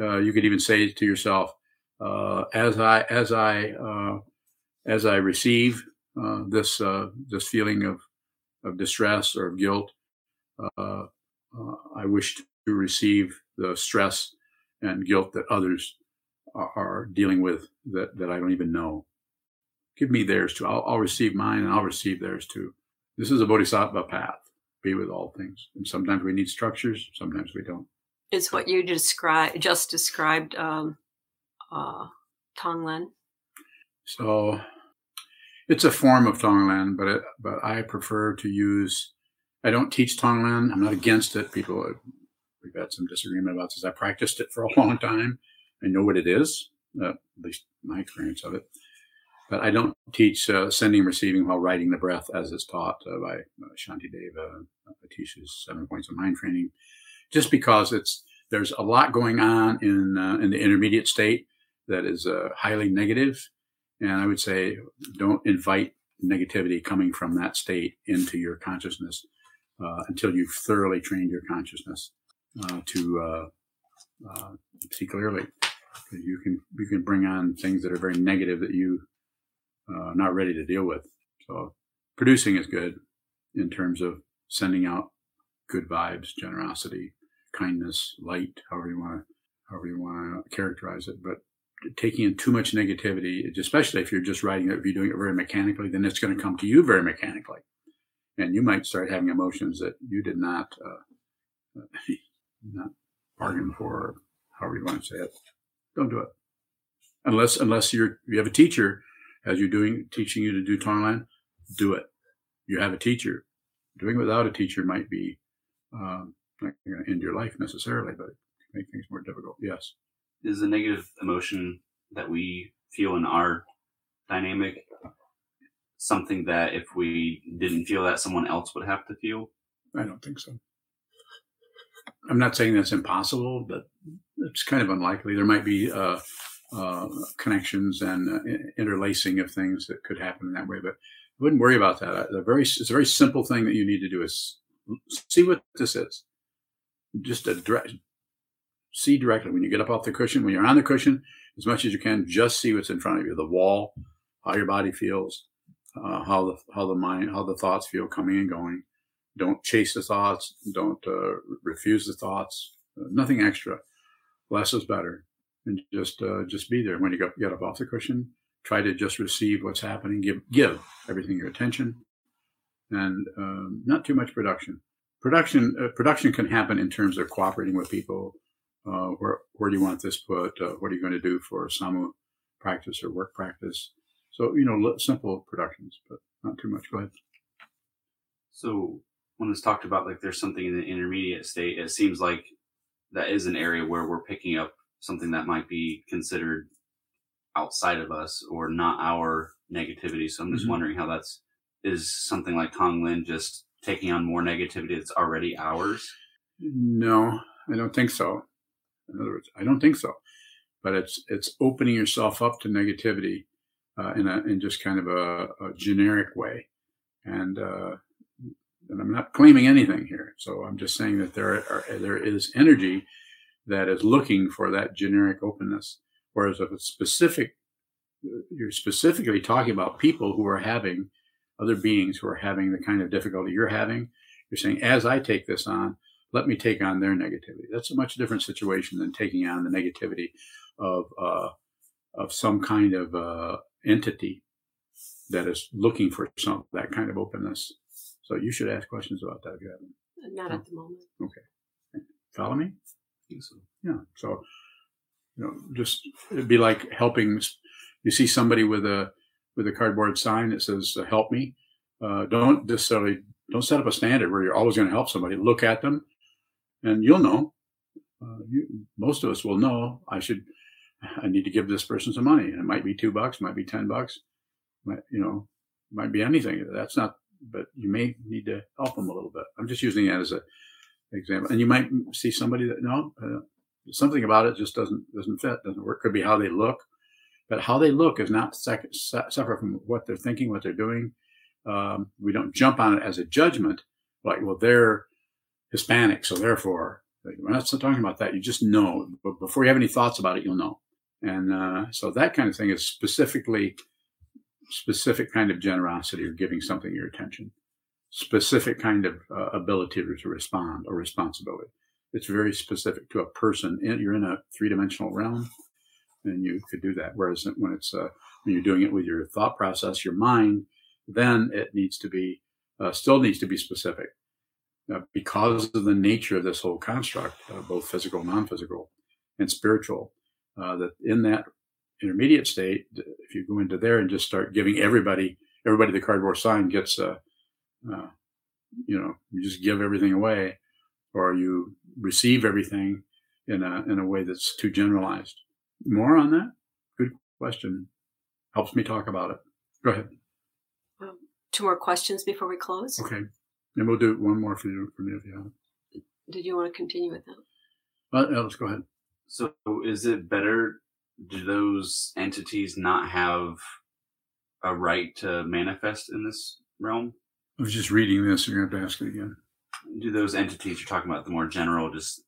uh, 0.00 0.18
you 0.18 0.32
could 0.32 0.44
even 0.44 0.60
say 0.60 0.88
to 0.90 1.04
yourself, 1.04 1.52
uh, 2.00 2.44
as 2.54 2.78
I 2.78 3.02
as 3.10 3.32
I 3.32 3.70
uh, 3.70 4.18
as 4.86 5.04
I 5.04 5.16
receive 5.16 5.82
this 6.48 6.80
this 7.28 7.48
feeling 7.48 7.84
of 7.84 8.00
of 8.64 8.76
distress 8.76 9.36
or 9.36 9.46
of 9.48 9.58
guilt, 9.58 9.92
I 10.78 12.06
wish 12.06 12.36
to 12.36 12.74
receive 12.74 13.40
the 13.56 13.76
stress 13.76 14.34
and 14.82 15.06
guilt 15.06 15.32
that 15.32 15.46
others 15.50 15.96
are 16.54 17.08
dealing 17.12 17.40
with 17.42 17.68
that, 17.86 18.16
that 18.16 18.30
I 18.30 18.38
don't 18.38 18.52
even 18.52 18.72
know. 18.72 19.04
Give 19.96 20.10
me 20.10 20.22
theirs 20.22 20.54
too. 20.54 20.66
I'll, 20.66 20.84
I'll 20.86 20.98
receive 20.98 21.34
mine 21.34 21.60
and 21.60 21.68
I'll 21.72 21.82
receive 21.82 22.20
theirs 22.20 22.46
too. 22.46 22.74
This 23.16 23.30
is 23.30 23.40
a 23.40 23.46
bodhisattva 23.46 24.04
path. 24.04 24.40
Be 24.82 24.94
with 24.94 25.08
all 25.08 25.32
things. 25.36 25.68
And 25.76 25.86
sometimes 25.86 26.22
we 26.22 26.32
need 26.32 26.48
structures, 26.48 27.10
sometimes 27.14 27.52
we 27.54 27.62
don't. 27.62 27.86
Is 28.30 28.52
what 28.52 28.68
you 28.68 28.82
described 28.82 29.60
just 29.60 29.90
described 29.90 30.56
um, 30.56 30.96
uh, 31.70 32.06
Tonglen? 32.58 33.06
So 34.04 34.60
it's 35.68 35.84
a 35.84 35.90
form 35.90 36.26
of 36.26 36.38
Tonglen, 36.38 36.96
but 36.96 37.08
it, 37.08 37.22
but 37.38 37.64
I 37.64 37.82
prefer 37.82 38.34
to 38.36 38.48
use. 38.48 39.12
I 39.62 39.70
don't 39.70 39.92
teach 39.92 40.18
Tonglen. 40.18 40.72
I'm 40.72 40.82
not 40.82 40.92
against 40.92 41.36
it. 41.36 41.52
People, 41.52 41.94
we've 42.62 42.74
had 42.74 42.92
some 42.92 43.06
disagreement 43.06 43.56
about 43.56 43.70
this. 43.70 43.84
I 43.84 43.90
practiced 43.90 44.40
it 44.40 44.52
for 44.52 44.64
a 44.64 44.68
long 44.80 44.98
time. 44.98 45.38
I 45.82 45.88
know 45.88 46.04
what 46.04 46.16
it 46.16 46.26
is, 46.26 46.70
uh, 47.02 47.10
at 47.10 47.16
least 47.42 47.64
my 47.82 48.00
experience 48.00 48.44
of 48.44 48.54
it. 48.54 48.66
But 49.50 49.60
I 49.60 49.70
don't 49.70 49.96
teach 50.12 50.48
uh, 50.48 50.70
sending 50.70 51.00
and 51.00 51.06
receiving 51.06 51.46
while 51.46 51.58
riding 51.58 51.90
the 51.90 51.98
breath 51.98 52.30
as 52.34 52.50
is 52.52 52.64
taught 52.64 53.02
uh, 53.06 53.18
by 53.18 53.34
uh, 53.34 53.74
Shantideva. 53.76 54.64
I 54.88 54.92
teach 55.14 55.34
his 55.34 55.64
seven 55.66 55.86
points 55.86 56.08
of 56.08 56.16
mind 56.16 56.36
training, 56.36 56.70
just 57.30 57.50
because 57.50 57.92
it's 57.92 58.24
there's 58.50 58.72
a 58.72 58.82
lot 58.82 59.12
going 59.12 59.40
on 59.40 59.78
in 59.82 60.16
uh, 60.16 60.38
in 60.42 60.50
the 60.50 60.60
intermediate 60.60 61.08
state 61.08 61.46
that 61.88 62.06
is 62.06 62.26
uh, 62.26 62.48
highly 62.56 62.88
negative, 62.88 63.50
and 64.00 64.12
I 64.12 64.26
would 64.26 64.40
say 64.40 64.78
don't 65.18 65.44
invite 65.46 65.94
negativity 66.24 66.82
coming 66.82 67.12
from 67.12 67.34
that 67.36 67.56
state 67.56 67.94
into 68.06 68.38
your 68.38 68.56
consciousness 68.56 69.26
uh, 69.84 70.04
until 70.08 70.34
you've 70.34 70.52
thoroughly 70.52 71.00
trained 71.00 71.30
your 71.30 71.42
consciousness 71.48 72.12
to 72.86 73.50
see 74.92 75.06
clearly 75.06 75.44
you 76.12 76.38
can 76.42 76.60
you 76.78 76.86
can 76.86 77.02
bring 77.02 77.24
on 77.24 77.54
things 77.54 77.82
that 77.82 77.92
are 77.92 77.98
very 77.98 78.16
negative 78.16 78.60
that 78.60 78.74
you 78.74 79.00
uh, 79.88 80.12
not 80.14 80.34
ready 80.34 80.54
to 80.54 80.64
deal 80.64 80.84
with. 80.84 81.06
So 81.46 81.74
producing 82.16 82.56
is 82.56 82.66
good 82.66 82.94
in 83.54 83.70
terms 83.70 84.00
of 84.00 84.22
sending 84.48 84.86
out 84.86 85.10
good 85.68 85.88
vibes, 85.88 86.28
generosity, 86.38 87.12
kindness, 87.52 88.14
light, 88.20 88.60
however 88.70 88.88
you 88.88 89.00
want 89.00 89.20
to 89.20 89.34
however 89.70 89.86
you 89.86 90.00
want 90.00 90.44
to 90.44 90.56
characterize 90.56 91.08
it. 91.08 91.16
But 91.22 91.38
taking 91.96 92.24
in 92.24 92.36
too 92.36 92.52
much 92.52 92.72
negativity, 92.72 93.56
especially 93.58 94.02
if 94.02 94.12
you're 94.12 94.20
just 94.20 94.42
writing 94.42 94.70
it, 94.70 94.78
if 94.78 94.84
you're 94.84 94.94
doing 94.94 95.10
it 95.10 95.16
very 95.16 95.34
mechanically, 95.34 95.88
then 95.88 96.04
it's 96.04 96.18
going 96.18 96.36
to 96.36 96.42
come 96.42 96.56
to 96.58 96.66
you 96.66 96.82
very 96.82 97.02
mechanically, 97.02 97.60
and 98.38 98.54
you 98.54 98.62
might 98.62 98.86
start 98.86 99.10
having 99.10 99.28
emotions 99.28 99.78
that 99.80 99.94
you 100.06 100.22
did 100.22 100.36
not 100.36 100.72
uh, 100.84 101.80
not 102.72 102.90
bargain 103.38 103.74
for, 103.76 104.14
however 104.58 104.78
you 104.78 104.84
want 104.84 105.04
to 105.04 105.06
say 105.06 105.22
it. 105.22 105.36
Don't 105.96 106.08
do 106.08 106.18
it 106.18 106.28
unless 107.24 107.56
unless 107.56 107.92
you're 107.92 108.20
you 108.26 108.38
have 108.38 108.46
a 108.46 108.50
teacher 108.50 109.02
as 109.46 109.58
you're 109.58 109.68
doing 109.68 110.06
teaching 110.10 110.42
you 110.42 110.52
to 110.52 110.64
do 110.64 110.78
Tonglen. 110.78 111.26
Do 111.76 111.94
it. 111.94 112.04
You 112.66 112.80
have 112.80 112.92
a 112.92 112.98
teacher. 112.98 113.44
Doing 113.98 114.18
without 114.18 114.46
a 114.46 114.52
teacher 114.52 114.84
might 114.84 115.08
be 115.08 115.38
um, 115.92 116.34
not 116.60 116.72
going 116.86 117.04
to 117.04 117.10
end 117.10 117.22
your 117.22 117.34
life 117.34 117.54
necessarily, 117.58 118.12
but 118.16 118.28
make 118.72 118.86
things 118.90 119.06
more 119.10 119.20
difficult. 119.20 119.56
Yes. 119.60 119.94
Is 120.44 120.62
a 120.62 120.68
negative 120.68 121.08
emotion 121.22 121.80
that 122.12 122.28
we 122.28 122.72
feel 122.92 123.16
in 123.16 123.24
our 123.24 123.64
dynamic 124.28 124.84
something 125.96 126.44
that 126.44 126.74
if 126.74 126.84
we 126.94 127.42
didn't 127.58 127.86
feel 127.86 128.04
that 128.04 128.20
someone 128.20 128.46
else 128.46 128.74
would 128.74 128.86
have 128.86 129.06
to 129.06 129.14
feel? 129.16 129.50
I 129.96 130.02
don't 130.02 130.22
think 130.22 130.38
so. 130.38 130.58
I'm 132.28 132.38
not 132.38 132.56
saying 132.56 132.74
that's 132.74 132.92
impossible, 132.92 133.64
but 133.66 133.88
it's 134.38 134.62
kind 134.62 134.82
of 134.82 134.90
unlikely. 134.90 135.34
There 135.34 135.44
might 135.44 135.64
be 135.64 135.90
uh, 135.90 136.18
uh, 136.72 137.08
connections 137.38 138.02
and 138.02 138.28
uh, 138.28 138.58
interlacing 138.78 139.40
of 139.40 139.50
things 139.50 139.86
that 139.86 140.02
could 140.04 140.20
happen 140.20 140.48
in 140.48 140.54
that 140.54 140.68
way, 140.68 140.78
but 140.82 140.92
I 140.92 141.40
wouldn't 141.40 141.60
worry 141.60 141.76
about 141.76 142.00
that. 142.00 142.30
The 142.30 142.42
very, 142.42 142.62
it's 142.62 142.90
a 142.90 142.92
very 142.92 143.06
simple 143.06 143.44
thing 143.44 143.64
that 143.64 143.74
you 143.74 143.86
need 143.86 144.00
to 144.00 144.08
do 144.08 144.22
is 144.22 144.58
see 145.28 145.42
what 145.42 145.62
this 145.76 145.96
is. 145.96 146.24
Just 147.22 147.46
a 147.46 147.54
direct, 147.54 147.92
see 148.94 149.18
directly 149.18 149.50
when 149.50 149.62
you 149.62 149.68
get 149.68 149.80
up 149.80 149.90
off 149.90 150.04
the 150.04 150.12
cushion. 150.12 150.44
When 150.44 150.54
you're 150.54 150.66
on 150.66 150.76
the 150.76 150.82
cushion, 150.82 151.22
as 151.58 151.66
much 151.66 151.84
as 151.84 151.92
you 151.92 151.98
can, 151.98 152.26
just 152.26 152.60
see 152.60 152.72
what's 152.72 152.90
in 152.90 153.00
front 153.00 153.20
of 153.20 153.26
you: 153.26 153.34
the 153.34 153.44
wall, 153.46 153.94
how 154.44 154.54
your 154.54 154.66
body 154.66 154.92
feels, 154.92 155.46
uh, 156.02 156.24
how 156.24 156.46
the 156.46 156.56
how 156.74 156.86
the 156.86 156.94
mind, 156.94 157.30
how 157.30 157.42
the 157.42 157.56
thoughts 157.56 157.88
feel 157.88 158.06
coming 158.06 158.38
and 158.38 158.48
going. 158.48 158.82
Don't 159.36 159.62
chase 159.62 159.94
the 159.94 160.02
thoughts. 160.02 160.54
Don't 160.72 161.04
uh, 161.06 161.34
refuse 161.64 162.06
the 162.06 162.14
thoughts. 162.14 162.76
Uh, 162.98 163.08
nothing 163.10 163.42
extra. 163.42 163.78
Less 164.48 164.72
is 164.72 164.84
better. 164.84 165.24
And 165.66 165.80
just 165.92 166.22
uh, 166.22 166.44
just 166.44 166.70
be 166.70 166.84
there 166.84 166.98
when 166.98 167.12
you 167.12 167.18
get, 167.18 167.52
up 167.52 167.62
off 167.62 167.78
the 167.78 167.86
cushion. 167.86 168.30
Try 168.62 168.80
to 168.80 168.94
just 168.94 169.18
receive 169.18 169.64
what's 169.64 169.80
happening. 169.80 170.20
Give 170.20 170.40
give 170.50 170.80
everything 171.08 171.36
your 171.36 171.48
attention, 171.48 171.96
and 172.90 173.26
um, 173.36 173.82
not 173.84 174.04
too 174.04 174.14
much 174.14 174.34
production. 174.34 174.80
Production 175.20 175.74
uh, 175.80 175.88
production 175.96 176.32
can 176.32 176.46
happen 176.46 176.78
in 176.78 176.90
terms 176.90 177.18
of 177.18 177.28
cooperating 177.30 177.74
with 177.74 177.90
people. 177.90 178.34
Uh, 178.86 179.08
where 179.18 179.38
where 179.54 179.70
do 179.70 179.76
you 179.76 179.82
want 179.82 180.02
this 180.02 180.18
put? 180.18 180.60
Uh, 180.60 180.74
what 180.78 180.90
are 180.90 180.94
you 180.94 181.00
going 181.00 181.12
to 181.12 181.20
do 181.20 181.38
for 181.38 181.68
samu 181.68 182.10
practice 182.60 183.02
or 183.02 183.10
work 183.10 183.34
practice? 183.34 183.92
So 184.30 184.54
you 184.54 184.64
know, 184.64 184.96
simple 184.98 185.46
productions, 185.48 186.00
but 186.08 186.18
not 186.42 186.58
too 186.58 186.68
much. 186.68 186.90
Go 186.90 186.98
ahead. 186.98 187.10
So 188.52 189.00
when 189.38 189.50
it's 189.50 189.60
talked 189.60 189.84
about 189.84 190.06
like 190.06 190.20
there's 190.20 190.40
something 190.40 190.64
in 190.64 190.76
the 190.78 190.86
intermediate 190.86 191.46
state, 191.46 191.78
it 191.78 191.90
seems 191.90 192.20
like 192.20 192.44
that 193.12 193.30
is 193.30 193.46
an 193.46 193.56
area 193.56 193.84
where 193.84 194.06
we're 194.06 194.22
picking 194.22 194.58
up 194.58 194.74
something 195.00 195.30
that 195.30 195.46
might 195.46 195.68
be 195.68 196.04
considered 196.08 196.68
outside 197.56 197.98
of 197.98 198.10
us 198.10 198.44
or 198.50 198.68
not 198.68 198.98
our 199.00 199.52
negativity. 199.72 200.30
So 200.30 200.42
I'm 200.42 200.52
just 200.52 200.64
mm-hmm. 200.64 200.70
wondering 200.70 200.96
how 200.96 201.06
that's 201.06 201.40
is 201.84 202.26
something 202.26 202.56
like 202.56 202.72
Tonglen 202.72 203.26
just 203.26 203.66
taking 203.84 204.10
on 204.10 204.24
more 204.24 204.42
negativity 204.42 204.96
that's 204.96 205.10
already 205.10 205.56
ours? 205.56 206.10
No, 206.58 207.40
I 207.70 207.76
don't 207.76 207.94
think 207.94 208.10
so. 208.10 208.44
In 209.12 209.20
other 209.20 209.30
words, 209.30 209.50
I 209.56 209.64
don't 209.64 209.80
think 209.80 209.96
so. 209.96 210.14
But 210.82 210.94
it's 210.94 211.24
it's 211.28 211.54
opening 211.60 211.94
yourself 211.94 212.42
up 212.42 212.60
to 212.60 212.68
negativity 212.68 213.44
uh, 213.98 214.12
in 214.14 214.26
a 214.28 214.38
in 214.38 214.60
just 214.60 214.82
kind 214.82 214.98
of 214.98 215.08
a, 215.08 215.48
a 215.64 215.72
generic 215.76 216.36
way, 216.36 216.66
and 217.24 217.58
uh, 217.58 217.96
and 218.90 219.00
I'm 219.00 219.12
not 219.12 219.32
claiming 219.32 219.66
anything 219.66 220.06
here. 220.06 220.34
So 220.38 220.64
I'm 220.64 220.76
just 220.76 220.96
saying 220.96 221.18
that 221.18 221.34
there 221.34 221.54
are 221.70 221.84
there 221.88 222.18
is 222.18 222.52
energy 222.54 223.06
that 223.66 223.88
is 223.88 224.04
looking 224.04 224.50
for 224.50 224.70
that 224.70 224.94
generic 224.94 225.42
openness. 225.42 226.00
Whereas 226.34 226.60
if 226.60 226.70
it's 226.72 226.84
specific, 226.86 227.56
you're 228.50 228.72
specifically 228.72 229.40
talking 229.40 229.72
about 229.72 229.98
people 229.98 230.34
who 230.36 230.46
are 230.46 230.58
having 230.58 231.08
other 231.60 231.76
beings 231.76 232.18
who 232.18 232.28
are 232.28 232.34
having 232.34 232.72
the 232.72 232.78
kind 232.78 233.00
of 233.00 233.10
difficulty 233.10 233.52
you're 233.52 233.68
having. 233.68 234.08
You're 234.50 234.58
saying, 234.58 234.82
as 234.82 235.06
I 235.06 235.18
take 235.18 235.46
this 235.46 235.66
on, 235.66 235.96
let 236.34 236.48
me 236.48 236.56
take 236.56 236.82
on 236.82 237.00
their 237.00 237.14
negativity. 237.14 237.66
That's 237.72 237.92
a 237.92 237.96
much 237.96 238.16
different 238.16 238.42
situation 238.42 238.98
than 238.98 239.12
taking 239.12 239.46
on 239.46 239.64
the 239.64 239.70
negativity 239.70 240.30
of 240.78 241.04
uh, 241.18 241.48
of 242.16 242.32
some 242.32 242.60
kind 242.60 242.92
of 242.92 243.14
uh, 243.14 243.56
entity 243.86 244.42
that 245.30 245.46
is 245.48 245.68
looking 245.72 246.10
for 246.10 246.28
some 246.38 246.64
that 246.72 246.90
kind 246.90 247.08
of 247.08 247.16
openness. 247.16 247.72
So 248.22 248.36
you 248.36 248.50
should 248.50 248.68
ask 248.68 248.88
questions 248.88 249.22
about 249.22 249.42
that 249.44 249.54
if 249.54 249.60
you 249.62 249.70
haven't. 249.70 250.34
Not 250.34 250.52
at 250.52 250.66
the 250.66 250.74
moment. 250.74 251.00
Okay. 251.22 252.04
Follow 252.34 252.56
me? 252.56 252.72
So. 253.40 253.56
Yeah. 253.82 253.98
So, 254.16 254.42
you 255.36 255.44
know, 255.44 255.52
just 255.74 256.00
it'd 256.32 256.48
be 256.48 256.58
like 256.58 256.90
helping. 256.92 257.40
You 258.02 258.10
see 258.10 258.26
somebody 258.26 258.64
with 258.64 258.84
a 258.84 259.12
with 259.56 259.68
a 259.68 259.72
cardboard 259.72 260.18
sign 260.18 260.50
that 260.50 260.62
says 260.62 260.96
uh, 260.98 261.04
"Help 261.04 261.30
me." 261.30 261.54
Uh, 262.02 262.26
don't 262.26 262.66
necessarily 262.66 263.18
don't 263.50 263.62
set 263.62 263.80
up 263.80 263.86
a 263.86 263.92
standard 263.92 264.30
where 264.30 264.42
you're 264.42 264.54
always 264.54 264.76
going 264.76 264.88
to 264.88 264.94
help 264.94 265.08
somebody. 265.08 265.36
Look 265.36 265.62
at 265.62 265.82
them, 265.82 266.04
and 266.84 267.02
you'll 267.02 267.18
know. 267.18 267.52
Uh, 268.22 268.38
you, 268.48 268.66
most 268.96 269.24
of 269.24 269.30
us 269.30 269.44
will 269.44 269.58
know. 269.58 270.00
I 270.08 270.20
should. 270.20 270.42
I 271.22 271.26
need 271.26 271.44
to 271.44 271.50
give 271.50 271.68
this 271.68 271.84
person 271.84 272.12
some 272.12 272.24
money. 272.24 272.44
And 272.44 272.60
it 272.60 272.64
might 272.64 272.84
be 272.84 272.94
two 272.94 273.12
bucks, 273.12 273.40
might 273.40 273.56
be 273.56 273.64
ten 273.64 273.88
bucks, 273.88 274.20
might 274.84 275.00
you 275.10 275.20
know, 275.20 275.48
might 275.92 276.12
be 276.12 276.22
anything. 276.22 276.66
That's 276.72 276.96
not. 276.96 277.16
But 277.50 277.66
you 277.74 277.90
may 277.90 278.16
need 278.26 278.46
to 278.46 278.62
help 278.78 278.96
them 278.96 279.10
a 279.10 279.12
little 279.12 279.30
bit. 279.30 279.44
I'm 279.58 279.68
just 279.68 279.82
using 279.82 280.06
that 280.06 280.20
as 280.20 280.32
a 280.32 280.40
example. 281.12 281.50
And 281.50 281.60
you 281.60 281.66
might 281.66 281.88
see 282.12 282.30
somebody 282.30 282.66
that 282.68 282.82
no, 282.82 283.12
uh, 283.22 283.40
something 283.90 284.24
about 284.24 284.46
it 284.46 284.56
just 284.56 284.74
doesn't 284.74 285.04
doesn't 285.14 285.38
fit, 285.38 285.58
doesn't 285.64 285.84
work. 285.84 286.00
Could 286.00 286.12
be 286.12 286.22
how 286.22 286.38
they 286.38 286.48
look, 286.48 286.78
but 287.48 287.60
how 287.60 287.78
they 287.78 287.90
look 287.90 288.20
is 288.20 288.30
not 288.30 288.56
sec- 288.56 288.86
separate 288.92 289.60
from 289.60 289.80
what 289.86 290.06
they're 290.06 290.16
thinking, 290.16 290.50
what 290.50 290.62
they're 290.62 290.72
doing. 290.72 291.12
Um, 291.66 292.10
we 292.20 292.32
don't 292.32 292.54
jump 292.54 292.78
on 292.78 292.98
it 292.98 293.02
as 293.02 293.18
a 293.18 293.24
judgment, 293.24 293.82
like 294.24 294.38
well 294.42 294.56
they're 294.58 295.06
Hispanic, 295.74 296.24
so 296.24 296.36
therefore 296.36 297.02
we're 297.24 297.50
not 297.50 297.66
talking 297.66 297.98
about 297.98 298.18
that. 298.18 298.32
You 298.32 298.40
just 298.40 298.62
know, 298.62 299.08
but 299.24 299.40
before 299.40 299.64
you 299.64 299.68
have 299.68 299.76
any 299.76 299.88
thoughts 299.88 300.20
about 300.20 300.38
it, 300.38 300.44
you'll 300.44 300.54
know. 300.54 300.78
And 301.22 301.52
uh, 301.52 301.90
so 301.90 302.10
that 302.12 302.34
kind 302.34 302.48
of 302.48 302.54
thing 302.54 302.70
is 302.70 302.86
specifically 302.86 303.74
specific 304.70 305.32
kind 305.32 305.50
of 305.50 305.58
generosity 305.58 306.24
or 306.24 306.32
giving 306.32 306.60
something 306.60 306.94
your 306.94 307.08
attention 307.08 307.50
specific 308.14 308.78
kind 308.78 309.06
of 309.06 309.16
uh, 309.36 309.46
ability 309.46 310.00
to 310.16 310.28
respond 310.28 310.84
or 310.86 310.94
responsibility. 310.94 311.68
It's 312.12 312.28
very 312.28 312.52
specific 312.52 313.10
to 313.10 313.18
a 313.18 313.30
person. 313.30 313.76
You're 313.82 314.14
in 314.14 314.22
a 314.22 314.38
three 314.56 314.68
dimensional 314.68 315.12
realm, 315.12 315.50
and 316.24 316.44
you 316.44 316.60
could 316.70 316.80
do 316.80 316.94
that. 316.94 317.16
Whereas 317.16 317.44
when 317.56 317.72
it's 317.72 317.92
uh, 317.92 318.06
when 318.44 318.54
you're 318.54 318.62
doing 318.62 318.82
it 318.82 318.92
with 318.92 319.04
your 319.04 319.26
thought 319.26 319.56
process, 319.56 320.04
your 320.04 320.14
mind, 320.14 320.66
then 321.08 321.50
it 321.52 321.74
needs 321.74 321.98
to 321.98 322.08
be 322.08 322.40
uh, 322.78 322.92
still 322.92 323.18
needs 323.18 323.40
to 323.40 323.46
be 323.46 323.56
specific 323.56 324.10
uh, 324.92 325.00
because 325.12 325.72
of 325.74 325.84
the 325.84 325.94
nature 325.94 326.36
of 326.36 326.44
this 326.44 326.60
whole 326.60 326.78
construct, 326.78 327.40
uh, 327.50 327.60
both 327.62 327.88
physical, 327.88 328.24
non-physical, 328.24 328.90
and 329.38 329.50
spiritual. 329.50 330.12
Uh, 330.60 330.76
that 330.76 330.90
in 331.04 331.22
that 331.22 331.44
intermediate 332.02 332.46
state, 332.46 332.86
if 332.94 333.34
you 333.34 333.46
go 333.46 333.58
into 333.58 333.76
there 333.76 333.98
and 333.98 334.08
just 334.08 334.26
start 334.26 334.52
giving 334.52 334.78
everybody 334.78 335.36
everybody 335.66 335.90
the 335.92 336.00
cardboard 336.00 336.36
sign 336.36 336.68
gets 336.68 336.98
a 336.98 337.20
uh, 337.92 338.06
you 338.86 338.98
know, 338.98 339.14
you 339.30 339.42
just 339.42 339.62
give 339.62 339.80
everything 339.80 340.12
away, 340.12 340.58
or 341.12 341.34
you 341.34 341.76
receive 342.00 342.44
everything 342.44 343.02
in 343.48 343.62
a 343.62 343.82
in 343.82 343.98
a 343.98 344.06
way 344.06 344.24
that's 344.24 344.56
too 344.56 344.70
generalized. 344.70 345.36
More 345.84 346.16
on 346.16 346.30
that? 346.30 346.52
Good 346.98 347.12
question. 347.38 347.88
Helps 348.54 348.74
me 348.74 348.82
talk 348.82 349.08
about 349.08 349.30
it. 349.32 349.38
Go 349.84 349.90
ahead. 349.90 350.08
Um, 351.00 351.18
two 351.52 351.64
more 351.64 351.76
questions 351.76 352.24
before 352.24 352.48
we 352.48 352.56
close. 352.56 352.98
Okay, 353.00 353.22
and 353.76 353.88
we'll 353.88 353.98
do 353.98 354.16
one 354.18 354.40
more 354.40 354.56
for 354.56 354.68
you 354.68 354.92
for 354.96 355.02
me 355.02 355.16
if 355.16 355.24
you 355.24 355.32
have. 355.32 356.02
Did 356.30 356.44
you 356.44 356.56
want 356.56 356.72
to 356.72 356.76
continue 356.76 357.12
with 357.12 357.24
that? 357.26 357.36
Well, 358.12 358.32
yeah, 358.32 358.40
let's 358.40 358.56
go 358.56 358.66
ahead. 358.66 358.82
So, 359.26 359.52
is 359.84 360.06
it 360.06 360.28
better? 360.28 360.80
Do 361.28 361.44
those 361.44 362.12
entities 362.16 362.76
not 362.76 363.08
have 363.10 363.56
a 364.62 364.74
right 364.74 365.14
to 365.16 365.44
manifest 365.44 366.10
in 366.10 366.24
this 366.24 366.60
realm? 366.80 367.14
I 367.58 367.62
was 367.62 367.72
just 367.72 367.90
reading 367.90 368.26
this. 368.26 368.48
You're 368.48 368.58
going 368.58 368.70
to 368.70 368.76
have 368.76 368.82
to 368.82 368.92
ask 368.92 369.00
it 369.00 369.08
again. 369.08 369.36
Do 370.00 370.10
those 370.10 370.34
entities 370.34 370.80
you're 370.80 370.88
talking 370.88 371.10
about, 371.10 371.24
the 371.24 371.30
more 371.30 371.46
general, 371.46 371.92
just 371.92 372.22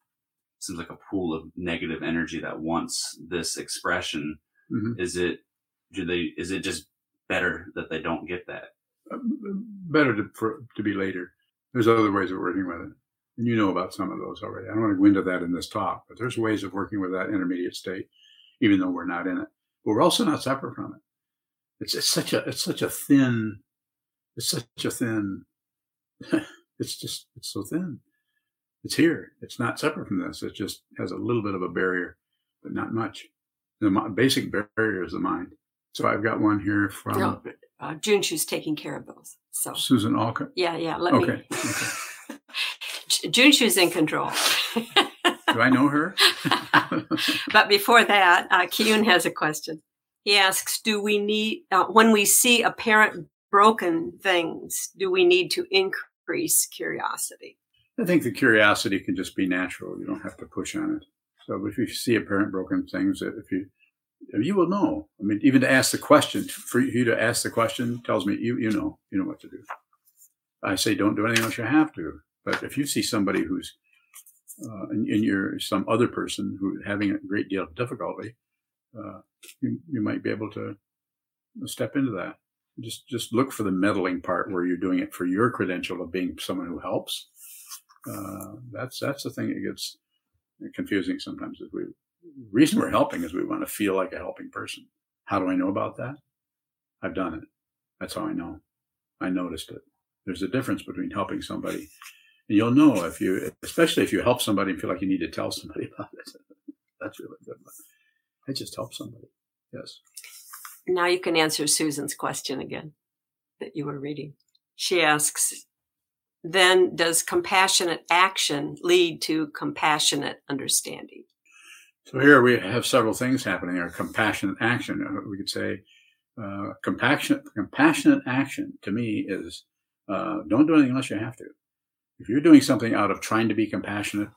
seems 0.61 0.79
like 0.79 0.91
a 0.91 0.99
pool 1.11 1.35
of 1.35 1.45
negative 1.57 2.03
energy 2.03 2.41
that 2.41 2.59
wants 2.59 3.19
this 3.29 3.57
expression? 3.57 4.39
Mm-hmm. 4.71 5.01
Is 5.01 5.17
it? 5.17 5.41
Do 5.93 6.05
they? 6.05 6.33
Is 6.37 6.51
it 6.51 6.61
just 6.61 6.87
better 7.29 7.69
that 7.75 7.91
they 7.91 8.01
don't 8.01 8.29
get 8.29 8.47
that? 8.47 8.75
Uh, 9.13 9.19
better 9.91 10.15
to 10.15 10.29
for, 10.35 10.65
to 10.77 10.83
be 10.83 10.93
later. 10.93 11.33
There's 11.77 11.89
other 11.89 12.13
ways 12.13 12.31
of 12.31 12.39
working 12.39 12.67
with 12.67 12.81
it, 12.81 12.93
and 13.39 13.47
you 13.47 13.57
know 13.57 13.71
about 13.71 13.93
some 13.93 14.11
of 14.11 14.19
those 14.19 14.43
already. 14.43 14.69
I 14.69 14.73
don't 14.73 14.81
want 14.81 14.93
to 14.95 14.99
go 14.99 15.05
into 15.05 15.23
that 15.23 15.43
in 15.43 15.53
this 15.53 15.69
talk, 15.69 16.05
but 16.09 16.19
there's 16.19 16.39
ways 16.39 16.65
of 16.65 16.73
working 16.73 17.01
with 17.01 17.13
that 17.13 17.29
intermediate 17.29 17.75
state, 17.75 18.09
even 18.61 18.81
though 18.81 18.91
we're 18.91 19.05
not 19.05 19.27
in 19.27 19.39
it. 19.39 19.49
But 19.85 19.93
we're 19.93 20.03
also 20.03 20.25
not 20.25 20.43
separate 20.43 20.75
from 20.75 20.95
it. 20.95 21.01
It's, 21.85 21.95
it's 21.95 22.11
such 22.11 22.33
a 22.33 22.39
it's 22.49 22.65
such 22.65 22.81
a 22.83 22.89
thin 22.89 23.59
it's 24.37 24.49
such 24.49 24.85
a 24.85 24.91
thin, 24.91 25.45
it's 26.79 26.97
just, 26.97 27.27
it's 27.37 27.49
so 27.53 27.65
thin. 27.65 28.01
It's 28.85 28.95
here. 28.95 29.33
It's 29.41 29.59
not 29.59 29.81
separate 29.81 30.09
from 30.09 30.21
this. 30.21 30.43
It 30.43 30.55
just 30.55 30.83
has 30.99 31.11
a 31.11 31.17
little 31.17 31.43
bit 31.43 31.55
of 31.55 31.63
a 31.63 31.69
barrier, 31.69 32.19
but 32.63 32.73
not 32.73 32.93
much. 32.93 33.27
The 33.81 33.91
basic 34.15 34.53
barrier 34.53 35.05
is 35.05 35.13
the 35.13 35.19
mind. 35.19 35.49
So 35.95 36.07
I've 36.07 36.23
got 36.23 36.41
one 36.41 36.61
here 36.61 36.89
from 36.91 37.19
no, 37.19 37.41
uh, 37.81 37.95
Junshu's 37.95 38.45
taking 38.45 38.77
care 38.77 38.97
of 38.97 39.07
those. 39.07 39.37
So 39.57 39.73
Susan 39.73 40.17
Alka. 40.17 40.49
Yeah, 40.55 40.77
yeah. 40.77 40.97
Let 40.97 41.15
okay. 41.15 41.27
me. 41.27 41.45
Okay. 41.51 42.39
June 43.31 43.33
Junshu's 43.33 43.79
in 43.79 43.91
control. 43.91 44.31
Do 44.75 45.61
I 45.61 45.71
know 45.71 45.89
her? 45.89 46.15
but 47.53 47.69
before 47.69 48.05
that, 48.05 48.49
uh, 48.51 48.67
Kiyun 48.67 49.05
has 49.07 49.25
a 49.25 49.31
question. 49.31 49.83
He 50.25 50.37
asks, 50.37 50.83
"Do 50.83 51.01
we 51.01 51.19
need 51.19 51.63
uh, 51.73 51.87
when 51.87 52.13
we 52.13 52.27
see 52.27 52.63
apparent 52.63 53.29
broken 53.51 54.13
things? 54.23 54.91
Do 54.95 55.11
we 55.11 55.25
need 55.25 55.51
to 55.53 55.65
increase 55.71 56.67
curiosity?" 56.67 57.57
I 57.99 58.05
think 58.05 58.25
the 58.25 58.33
curiosity 58.33 59.01
can 59.01 59.17
just 59.17 59.35
be 59.35 59.47
natural. 59.47 59.99
You 59.99 60.05
don't 60.05 60.23
have 60.23 60.37
to 60.37 60.45
push 60.45 60.77
on 60.77 60.97
it. 60.97 61.05
So 61.47 61.65
if 61.65 61.79
you 61.79 61.87
see 61.87 62.17
apparent 62.17 62.53
broken 62.53 62.87
things, 62.87 63.23
if 63.23 63.51
you 63.51 63.67
you 64.41 64.55
will 64.55 64.69
know. 64.69 65.09
I 65.21 65.25
mean, 65.25 65.41
even 65.43 65.61
to 65.61 65.71
ask 65.71 65.93
the 65.93 65.99
question, 65.99 66.45
for 66.45 66.81
you 66.81 67.05
to 67.05 67.21
ask 67.21 67.43
the 67.43 67.51
question 67.51 68.03
tells 68.03 68.27
me 68.27 68.37
you 68.41 68.59
you 68.59 68.71
know 68.71 68.99
you 69.11 69.19
know 69.19 69.25
what 69.25 69.41
to 69.41 69.49
do. 69.49 69.63
I 70.63 70.75
say 70.75 70.95
don't 70.95 71.15
do 71.15 71.27
anything 71.27 71.45
unless 71.45 71.59
you 71.59 71.65
have 71.65 71.93
to. 71.95 72.21
But 72.45 72.63
if 72.63 72.79
you 72.79 72.87
see 72.87 73.03
somebody 73.03 73.43
who's 73.43 73.77
uh, 74.65 74.89
and, 74.91 75.07
and, 75.09 75.23
you're 75.23 75.59
some 75.59 75.85
other 75.87 76.09
person 76.09 76.57
who's 76.59 76.81
having 76.87 77.11
a 77.11 77.19
great 77.19 77.51
deal 77.51 77.65
of 77.65 77.75
difficulty, 77.75 78.35
uh, 78.99 79.21
you, 79.61 79.79
you 79.91 80.01
might 80.01 80.23
be 80.23 80.31
able 80.31 80.51
to 80.51 80.75
step 81.67 81.95
into 81.95 82.13
that. 82.13 82.37
Just 82.81 83.07
just 83.09 83.35
look 83.35 83.53
for 83.53 83.65
the 83.65 83.71
meddling 83.71 84.23
part 84.23 84.51
where 84.51 84.65
you're 84.65 84.77
doing 84.77 85.01
it 85.01 85.13
for 85.13 85.27
your 85.27 85.51
credential 85.51 86.01
of 86.01 86.13
being 86.13 86.39
someone 86.39 86.69
who 86.69 86.79
helps. 86.79 87.29
Uh, 88.11 88.55
that's 88.73 88.99
that's 88.99 89.25
the 89.25 89.31
thing 89.31 89.49
that 89.49 89.69
gets 89.69 89.99
confusing 90.75 91.19
sometimes. 91.19 91.61
Is 91.61 91.69
we 91.73 91.83
reason 92.51 92.79
we're 92.79 92.91
helping 92.91 93.23
is 93.25 93.35
we 93.35 93.45
want 93.45 93.63
to 93.63 93.67
feel 93.67 93.95
like 93.95 94.13
a 94.13 94.19
helping 94.19 94.51
person. 94.51 94.87
How 95.25 95.39
do 95.39 95.49
I 95.49 95.57
know 95.57 95.69
about 95.69 95.97
that? 95.97 96.17
I've 97.03 97.15
done 97.15 97.35
it. 97.35 97.45
That's 98.01 98.15
how 98.15 98.27
I 98.27 98.33
know. 98.33 98.61
I 99.21 99.31
noticed 99.31 99.71
it. 99.71 99.81
There's 100.25 100.43
a 100.43 100.49
difference 100.49 100.83
between 100.83 101.11
helping 101.11 101.41
somebody, 101.41 101.89
and 102.49 102.59
you'll 102.59 102.73
know 102.73 103.05
if 103.05 103.21
you, 103.21 103.53
especially 103.63 104.03
if 104.03 104.13
you 104.13 104.23
help 104.23 104.43
somebody 104.43 104.73
and 104.73 104.81
feel 104.81 104.91
like 104.91 105.01
you 105.01 105.09
need 105.09 105.21
to 105.21 105.31
tell 105.31 105.51
somebody 105.51 105.89
about 105.95 106.11
it. 106.13 106.31
That's 107.01 107.21
really 107.21 107.37
good. 107.45 107.57
I 108.49 108.53
just 108.53 108.77
help 108.77 108.95
somebody. 108.95 109.29
Yes. 109.73 110.01
Now 110.87 111.07
you 111.07 111.21
can 111.21 111.37
answer 111.37 111.67
Susan's 111.67 112.15
question 112.15 112.61
again 112.61 112.93
that 113.61 113.75
you 113.75 113.87
were 113.87 113.99
reading. 113.99 114.35
She 114.77 115.03
asks, 115.03 115.67
then 116.45 116.95
does 116.95 117.23
compassionate 117.23 118.05
action 118.11 118.77
lead 118.83 119.21
to 119.23 119.49
compassionate 119.49 120.43
understanding? 120.49 121.25
So 122.07 122.21
here 122.21 122.41
we 122.41 122.57
have 122.57 122.87
several 122.87 123.15
things 123.15 123.43
happening. 123.43 123.79
Our 123.79 123.91
compassionate 123.91 124.59
action, 124.61 125.05
uh, 125.05 125.29
we 125.29 125.37
could 125.37 125.51
say, 125.51 125.83
uh, 126.41 126.75
compassionate, 126.85 127.43
compassionate 127.53 128.23
action 128.27 128.75
to 128.83 128.93
me 128.93 129.27
is 129.29 129.65
uh, 130.09 130.39
don't 130.49 130.67
do 130.67 130.75
anything 130.75 130.91
unless 130.91 131.11
you 131.11 131.19
have 131.19 131.37
to. 131.37 131.47
If 132.21 132.29
you're 132.29 132.41
doing 132.41 132.61
something 132.61 132.95
out 132.95 133.11
of 133.11 133.21
trying 133.21 133.49
to 133.49 133.57
be 133.57 133.67
compassionate, 133.67 134.29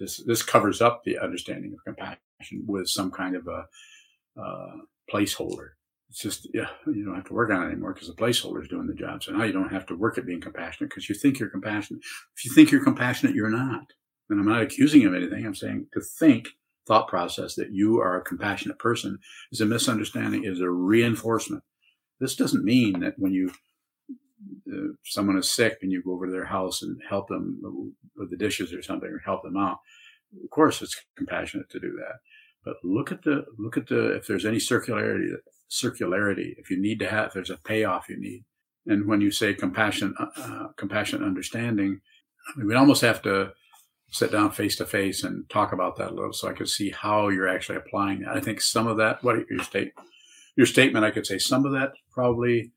this 0.00 0.18
this 0.26 0.42
covers 0.42 0.82
up 0.82 1.04
the 1.04 1.18
understanding 1.18 1.72
of 1.72 1.84
compassion 1.84 2.64
with 2.66 2.88
some 2.88 3.12
kind 3.12 3.36
of 3.36 3.46
a 3.46 3.66
uh, 4.40 4.76
placeholder. 5.12 5.70
It's 6.10 6.20
just 6.20 6.48
yeah, 6.52 6.68
you 6.86 7.04
don't 7.04 7.14
have 7.14 7.26
to 7.26 7.34
work 7.34 7.50
on 7.50 7.62
it 7.62 7.66
anymore 7.66 7.94
because 7.94 8.08
the 8.08 8.14
placeholder 8.14 8.62
is 8.62 8.68
doing 8.68 8.88
the 8.88 8.94
job. 8.94 9.22
So 9.22 9.32
now 9.32 9.44
you 9.44 9.52
don't 9.52 9.72
have 9.72 9.86
to 9.86 9.96
work 9.96 10.18
at 10.18 10.26
being 10.26 10.40
compassionate 10.40 10.90
because 10.90 11.08
you 11.08 11.14
think 11.14 11.38
you're 11.38 11.48
compassionate. 11.48 12.02
If 12.36 12.44
you 12.44 12.52
think 12.52 12.72
you're 12.72 12.82
compassionate, 12.82 13.36
you're 13.36 13.50
not. 13.50 13.92
And 14.30 14.40
I'm 14.40 14.46
not 14.48 14.62
accusing 14.62 15.02
you 15.02 15.08
of 15.08 15.14
anything. 15.14 15.46
I'm 15.46 15.54
saying 15.54 15.86
to 15.94 16.00
think 16.00 16.48
thought 16.88 17.06
process 17.06 17.54
that 17.54 17.72
you 17.72 18.00
are 18.00 18.16
a 18.16 18.24
compassionate 18.24 18.78
person 18.78 19.18
is 19.52 19.60
a 19.60 19.66
misunderstanding, 19.66 20.44
is 20.44 20.60
a 20.60 20.70
reinforcement. 20.70 21.62
This 22.18 22.34
doesn't 22.34 22.64
mean 22.64 23.00
that 23.00 23.14
when 23.18 23.32
you 23.32 23.52
uh, 24.72 24.92
someone 25.04 25.36
is 25.36 25.50
sick 25.50 25.78
and 25.82 25.92
you 25.92 26.02
go 26.02 26.12
over 26.12 26.26
to 26.26 26.32
their 26.32 26.46
house 26.46 26.82
and 26.82 27.00
help 27.08 27.28
them 27.28 27.94
with 28.16 28.30
the 28.30 28.36
dishes 28.36 28.72
or 28.72 28.82
something 28.82 29.08
or 29.08 29.18
help 29.24 29.42
them 29.42 29.56
out. 29.56 29.78
Of 30.42 30.50
course, 30.50 30.80
it's 30.82 31.00
compassionate 31.16 31.70
to 31.70 31.80
do 31.80 31.96
that. 31.98 32.16
But 32.64 32.76
look 32.82 33.12
at 33.12 33.22
the 33.22 33.44
look 33.58 33.76
at 33.76 33.86
the 33.86 34.16
if 34.16 34.26
there's 34.26 34.46
any 34.46 34.58
circularity 34.58 35.28
circularity 35.70 36.54
if 36.56 36.70
you 36.70 36.80
need 36.80 36.98
to 36.98 37.08
have 37.08 37.32
there's 37.32 37.50
a 37.50 37.58
payoff 37.58 38.08
you 38.08 38.18
need 38.18 38.42
and 38.86 39.06
when 39.06 39.20
you 39.20 39.30
say 39.30 39.52
compassion 39.52 40.14
uh, 40.18 40.26
uh 40.38 40.68
compassionate 40.78 41.26
understanding 41.26 42.00
I 42.48 42.58
mean, 42.58 42.68
we 42.68 42.74
almost 42.74 43.02
have 43.02 43.20
to 43.22 43.52
sit 44.10 44.32
down 44.32 44.50
face 44.50 44.76
to 44.76 44.86
face 44.86 45.24
and 45.24 45.48
talk 45.50 45.72
about 45.72 45.96
that 45.96 46.10
a 46.10 46.14
little 46.14 46.32
so 46.32 46.48
I 46.48 46.54
could 46.54 46.68
see 46.68 46.90
how 46.90 47.28
you're 47.28 47.48
actually 47.48 47.76
applying 47.76 48.20
that. 48.20 48.36
I 48.36 48.40
think 48.40 48.60
some 48.60 48.86
of 48.86 48.96
that, 48.96 49.22
what 49.22 49.48
your 49.50 49.62
state, 49.62 49.92
your 50.56 50.66
statement, 50.66 51.04
I 51.04 51.10
could 51.10 51.26
say 51.26 51.38
some 51.38 51.66
of 51.66 51.72
that 51.72 51.92
probably 52.10 52.72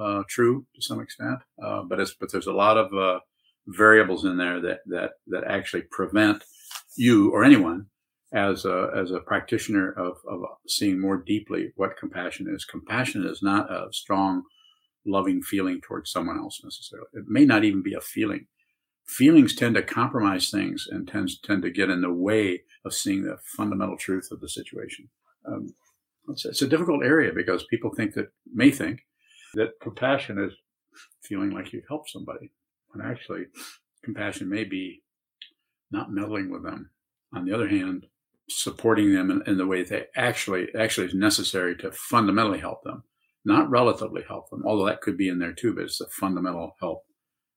uh, 0.00 0.22
true 0.28 0.64
to 0.74 0.82
some 0.82 1.00
extent, 1.00 1.38
uh, 1.62 1.82
but 1.82 2.00
it's 2.00 2.14
but 2.14 2.30
there's 2.30 2.46
a 2.46 2.52
lot 2.52 2.78
of 2.78 2.92
uh, 2.94 3.20
variables 3.66 4.24
in 4.24 4.36
there 4.36 4.60
that 4.60 4.80
that 4.86 5.12
that 5.26 5.44
actually 5.44 5.82
prevent 5.90 6.42
you 6.96 7.30
or 7.30 7.44
anyone 7.44 7.86
as 8.32 8.64
a 8.64 8.90
as 8.96 9.10
a 9.10 9.20
practitioner 9.20 9.92
of 9.92 10.16
of 10.28 10.42
seeing 10.66 10.98
more 10.98 11.18
deeply 11.18 11.72
what 11.76 11.98
compassion 11.98 12.48
is. 12.48 12.64
Compassion 12.64 13.26
is 13.26 13.42
not 13.42 13.70
a 13.70 13.88
strong, 13.92 14.42
loving 15.04 15.42
feeling 15.42 15.80
towards 15.80 16.10
someone 16.10 16.38
else 16.38 16.60
necessarily. 16.64 17.08
It 17.12 17.24
may 17.26 17.44
not 17.44 17.64
even 17.64 17.82
be 17.82 17.94
a 17.94 18.00
feeling 18.00 18.46
feelings 19.06 19.54
tend 19.54 19.74
to 19.74 19.82
compromise 19.82 20.50
things 20.50 20.86
and 20.90 21.06
tends 21.06 21.38
tend 21.40 21.62
to 21.62 21.70
get 21.70 21.90
in 21.90 22.00
the 22.00 22.12
way 22.12 22.62
of 22.84 22.94
seeing 22.94 23.22
the 23.22 23.36
fundamental 23.56 23.96
truth 23.96 24.28
of 24.30 24.40
the 24.40 24.48
situation. 24.48 25.08
Um, 25.46 25.74
it's, 26.28 26.44
it's, 26.44 26.62
a 26.62 26.68
difficult 26.68 27.04
area 27.04 27.32
because 27.34 27.64
people 27.64 27.92
think 27.94 28.14
that 28.14 28.32
may 28.52 28.70
think 28.70 29.00
that 29.54 29.80
compassion 29.80 30.38
is 30.38 30.52
feeling 31.22 31.50
like 31.50 31.72
you've 31.72 31.88
helped 31.88 32.10
somebody, 32.10 32.52
when 32.88 33.04
actually 33.04 33.46
compassion 34.04 34.48
may 34.48 34.64
be 34.64 35.02
not 35.90 36.12
meddling 36.12 36.50
with 36.50 36.62
them. 36.62 36.90
On 37.34 37.44
the 37.44 37.52
other 37.52 37.68
hand, 37.68 38.06
supporting 38.48 39.12
them 39.12 39.30
in, 39.30 39.42
in 39.46 39.58
the 39.58 39.66
way 39.66 39.82
they 39.82 40.06
actually 40.16 40.68
actually 40.78 41.06
is 41.06 41.14
necessary 41.14 41.76
to 41.76 41.90
fundamentally 41.92 42.58
help 42.58 42.82
them, 42.82 43.02
not 43.44 43.70
relatively 43.70 44.22
help 44.26 44.50
them. 44.50 44.62
Although 44.64 44.86
that 44.86 45.00
could 45.00 45.16
be 45.16 45.28
in 45.28 45.38
there 45.38 45.52
too, 45.52 45.74
but 45.74 45.84
it's 45.84 46.00
a 46.00 46.06
fundamental 46.06 46.76
help 46.80 47.04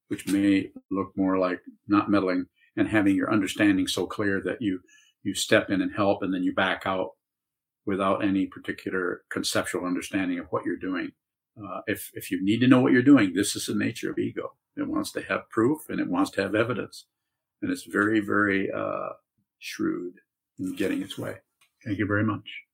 which 0.07 0.27
may 0.27 0.71
look 0.91 1.11
more 1.15 1.37
like 1.37 1.59
not 1.87 2.09
meddling 2.09 2.45
and 2.77 2.87
having 2.87 3.15
your 3.15 3.31
understanding 3.31 3.87
so 3.87 4.05
clear 4.05 4.41
that 4.41 4.61
you 4.61 4.79
you 5.23 5.33
step 5.33 5.69
in 5.69 5.81
and 5.81 5.95
help 5.95 6.21
and 6.21 6.33
then 6.33 6.43
you 6.43 6.53
back 6.53 6.83
out 6.85 7.11
without 7.85 8.23
any 8.23 8.45
particular 8.45 9.23
conceptual 9.29 9.85
understanding 9.85 10.39
of 10.39 10.47
what 10.49 10.65
you're 10.65 10.77
doing. 10.77 11.11
Uh, 11.57 11.81
if 11.87 12.11
if 12.13 12.31
you 12.31 12.43
need 12.43 12.59
to 12.59 12.67
know 12.67 12.81
what 12.81 12.91
you're 12.91 13.01
doing, 13.01 13.33
this 13.33 13.55
is 13.55 13.65
the 13.65 13.75
nature 13.75 14.11
of 14.11 14.19
ego. 14.19 14.53
It 14.75 14.87
wants 14.87 15.11
to 15.13 15.21
have 15.21 15.49
proof 15.49 15.89
and 15.89 15.99
it 15.99 16.09
wants 16.09 16.31
to 16.31 16.41
have 16.41 16.53
evidence, 16.53 17.05
and 17.61 17.71
it's 17.71 17.83
very 17.83 18.19
very 18.19 18.71
uh, 18.71 19.09
shrewd 19.59 20.15
in 20.59 20.75
getting 20.75 21.01
its 21.01 21.17
way. 21.17 21.35
Thank 21.83 21.99
you 21.99 22.07
very 22.07 22.23
much. 22.23 22.64